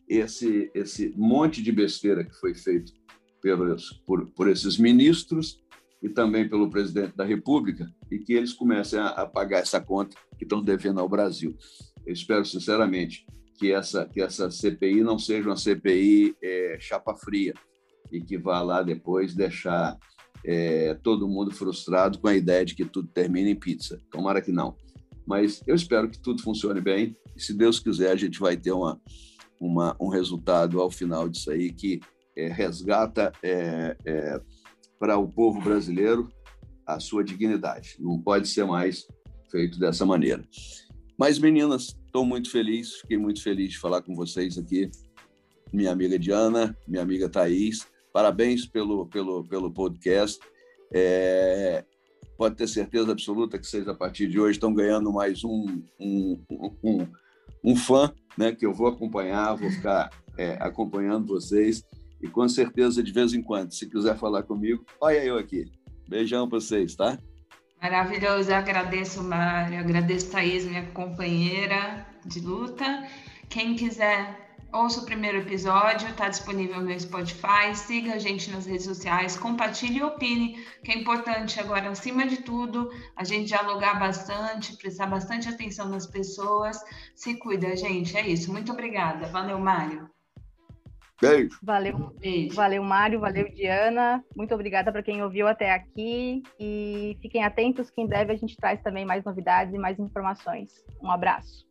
esse, 0.08 0.72
esse 0.74 1.14
monte 1.18 1.62
de 1.62 1.74
besteira 1.74 2.24
que 2.24 2.34
foi 2.40 2.56
feito 2.56 2.94
pelos, 3.42 4.02
por, 4.08 4.32
por 4.32 4.50
esses 4.50 4.78
ministros 4.78 5.62
e 6.06 6.10
também 6.10 6.48
pelo 6.48 6.70
presidente 6.70 7.18
da 7.18 7.26
República, 7.26 7.92
e 8.12 8.20
que 8.20 8.34
eles 8.34 8.54
comecem 8.54 9.00
a, 9.00 9.08
a 9.08 9.26
pagar 9.26 9.62
essa 9.62 9.82
conta 9.82 10.16
que 10.38 10.46
estão 10.46 10.62
devendo 10.62 11.00
ao 11.00 11.10
Brasil. 11.10 11.58
Eu 12.06 12.14
espero, 12.14 12.46
sinceramente, 12.46 13.26
que 13.58 13.72
essa, 13.72 14.06
que 14.06 14.22
essa 14.22 14.52
CPI 14.52 15.02
não 15.02 15.18
seja 15.18 15.50
uma 15.50 15.58
CPI 15.58 16.36
é, 16.44 16.78
chapa 16.80 17.16
fria 17.16 17.56
e 18.12 18.22
que 18.22 18.38
vá 18.38 18.62
lá 18.62 18.84
depois 18.84 19.34
deixar 19.34 19.98
é, 20.46 20.94
todo 20.94 21.28
mundo 21.28 21.50
frustrado 21.50 22.20
com 22.20 22.28
a 22.28 22.36
ideia 22.36 22.64
de 22.64 22.76
que 22.76 22.86
tudo 22.86 23.08
termine 23.08 23.50
em 23.50 23.60
pizza. 23.60 24.00
Tomara 24.12 24.44
que 24.44 24.52
não. 24.52 24.76
Mas 25.26 25.64
eu 25.66 25.74
espero 25.74 26.08
que 26.08 26.20
tudo 26.20 26.44
funcione 26.44 26.82
bem 26.82 27.18
e, 27.36 27.42
se 27.42 27.52
Deus 27.52 27.80
quiser, 27.80 28.12
a 28.12 28.16
gente 28.16 28.40
vai 28.40 28.56
ter 28.56 28.74
uma, 28.74 29.02
uma 29.60 29.98
um 30.00 30.10
resultado 30.10 30.80
ao 30.80 30.92
final 30.92 31.28
disso 31.28 31.50
aí 31.50 31.74
que 31.74 32.00
é, 32.38 32.48
resgata 32.48 33.32
é, 33.42 33.98
é 34.06 34.40
para 35.00 35.18
o 35.18 35.28
povo 35.28 35.62
brasileiro 35.62 36.30
a 36.86 37.00
sua 37.00 37.24
dignidade. 37.24 37.96
Não 38.00 38.20
pode 38.20 38.48
ser 38.48 38.66
mais 38.66 39.08
feito 39.50 39.80
dessa 39.80 40.06
maneira. 40.06 40.44
Mas, 41.18 41.40
meninas, 41.40 41.96
estou 42.06 42.26
muito 42.26 42.52
feliz, 42.52 42.96
fiquei 42.96 43.18
muito 43.18 43.42
feliz 43.42 43.72
de 43.72 43.80
falar 43.80 44.02
com 44.02 44.14
vocês 44.14 44.58
aqui. 44.58 44.90
Minha 45.72 45.92
amiga 45.92 46.20
Diana, 46.20 46.78
minha 46.88 47.02
amiga 47.02 47.30
Thaís, 47.30 47.88
parabéns 48.14 48.66
pelo, 48.66 49.08
pelo, 49.08 49.44
pelo 49.46 49.72
podcast. 49.72 50.40
É, 50.94 51.84
pode 52.38 52.56
ter 52.56 52.68
certeza 52.68 53.12
absoluta 53.12 53.58
que 53.58 53.66
vocês, 53.66 53.88
a 53.88 53.96
partir 53.96 54.28
de 54.28 54.40
hoje, 54.40 54.58
estão 54.58 54.74
ganhando 54.74 55.12
mais 55.12 55.44
um, 55.44 55.82
um, 56.00 56.40
um, 56.84 57.08
um 57.64 57.76
fã, 57.76 58.14
né, 58.38 58.54
que 58.54 58.66
eu 58.66 58.74
vou 58.74 58.88
acompanhar, 58.88 59.56
vou 59.56 59.70
ficar 59.70 60.10
é, 60.38 60.58
acompanhando 60.60 61.28
vocês. 61.28 61.84
E 62.26 62.28
com 62.28 62.50
certeza, 62.50 63.04
de 63.04 63.12
vez 63.12 63.36
em 63.36 63.42
quando, 63.44 63.72
se 63.72 63.88
quiser 63.88 64.18
falar 64.18 64.42
comigo, 64.42 64.84
olha 65.00 65.24
eu 65.24 65.38
aqui. 65.38 65.72
Beijão 66.10 66.50
para 66.50 66.60
vocês, 66.60 66.96
tá? 66.96 67.20
Maravilhoso, 67.80 68.50
eu 68.50 68.56
agradeço, 68.56 69.24
Mário, 69.24 69.80
agradeço, 69.80 70.32
Thaís, 70.32 70.66
minha 70.66 70.88
companheira 70.88 72.04
de 72.26 72.40
luta. 72.40 73.08
Quem 73.48 73.76
quiser, 73.76 74.58
ouça 74.74 75.02
o 75.02 75.06
primeiro 75.06 75.38
episódio, 75.38 76.10
está 76.10 76.28
disponível 76.28 76.82
no 76.82 77.00
Spotify, 77.00 77.76
siga 77.76 78.16
a 78.16 78.18
gente 78.18 78.50
nas 78.50 78.66
redes 78.66 78.86
sociais, 78.86 79.38
compartilhe 79.38 80.00
e 80.00 80.04
opine, 80.04 80.66
que 80.84 80.94
é 80.94 80.98
importante 80.98 81.60
agora, 81.60 81.92
acima 81.92 82.26
de 82.26 82.38
tudo, 82.38 82.90
a 83.16 83.24
gente 83.24 83.50
dialogar 83.50 84.00
bastante, 84.00 84.76
prestar 84.78 85.06
bastante 85.06 85.48
atenção 85.48 85.88
nas 85.90 86.08
pessoas. 86.08 86.76
Se 87.16 87.36
cuida, 87.36 87.78
gente, 87.78 88.18
é 88.18 88.28
isso. 88.28 88.52
Muito 88.52 88.72
obrigada. 88.72 89.28
Valeu, 89.28 89.60
Mário. 89.60 90.10
Beijo. 91.22 91.58
Valeu, 91.64 92.14
Beijo. 92.20 92.56
valeu, 92.56 92.84
Mário, 92.84 93.20
valeu, 93.20 93.48
Diana. 93.54 94.24
Muito 94.36 94.54
obrigada 94.54 94.92
para 94.92 95.04
quem 95.04 95.24
ouviu 95.24 95.48
até 95.48 95.72
aqui 95.72 96.44
e 96.60 97.18
fiquem 97.22 97.44
atentos 97.44 97.90
que 97.90 98.02
em 98.02 98.08
breve 98.08 98.34
a 98.34 98.36
gente 98.36 98.58
traz 98.58 98.82
também 98.82 99.06
mais 99.06 99.24
novidades 99.24 99.74
e 99.74 99.78
mais 99.78 99.98
informações. 100.00 100.84
Um 101.02 101.10
abraço. 101.10 101.66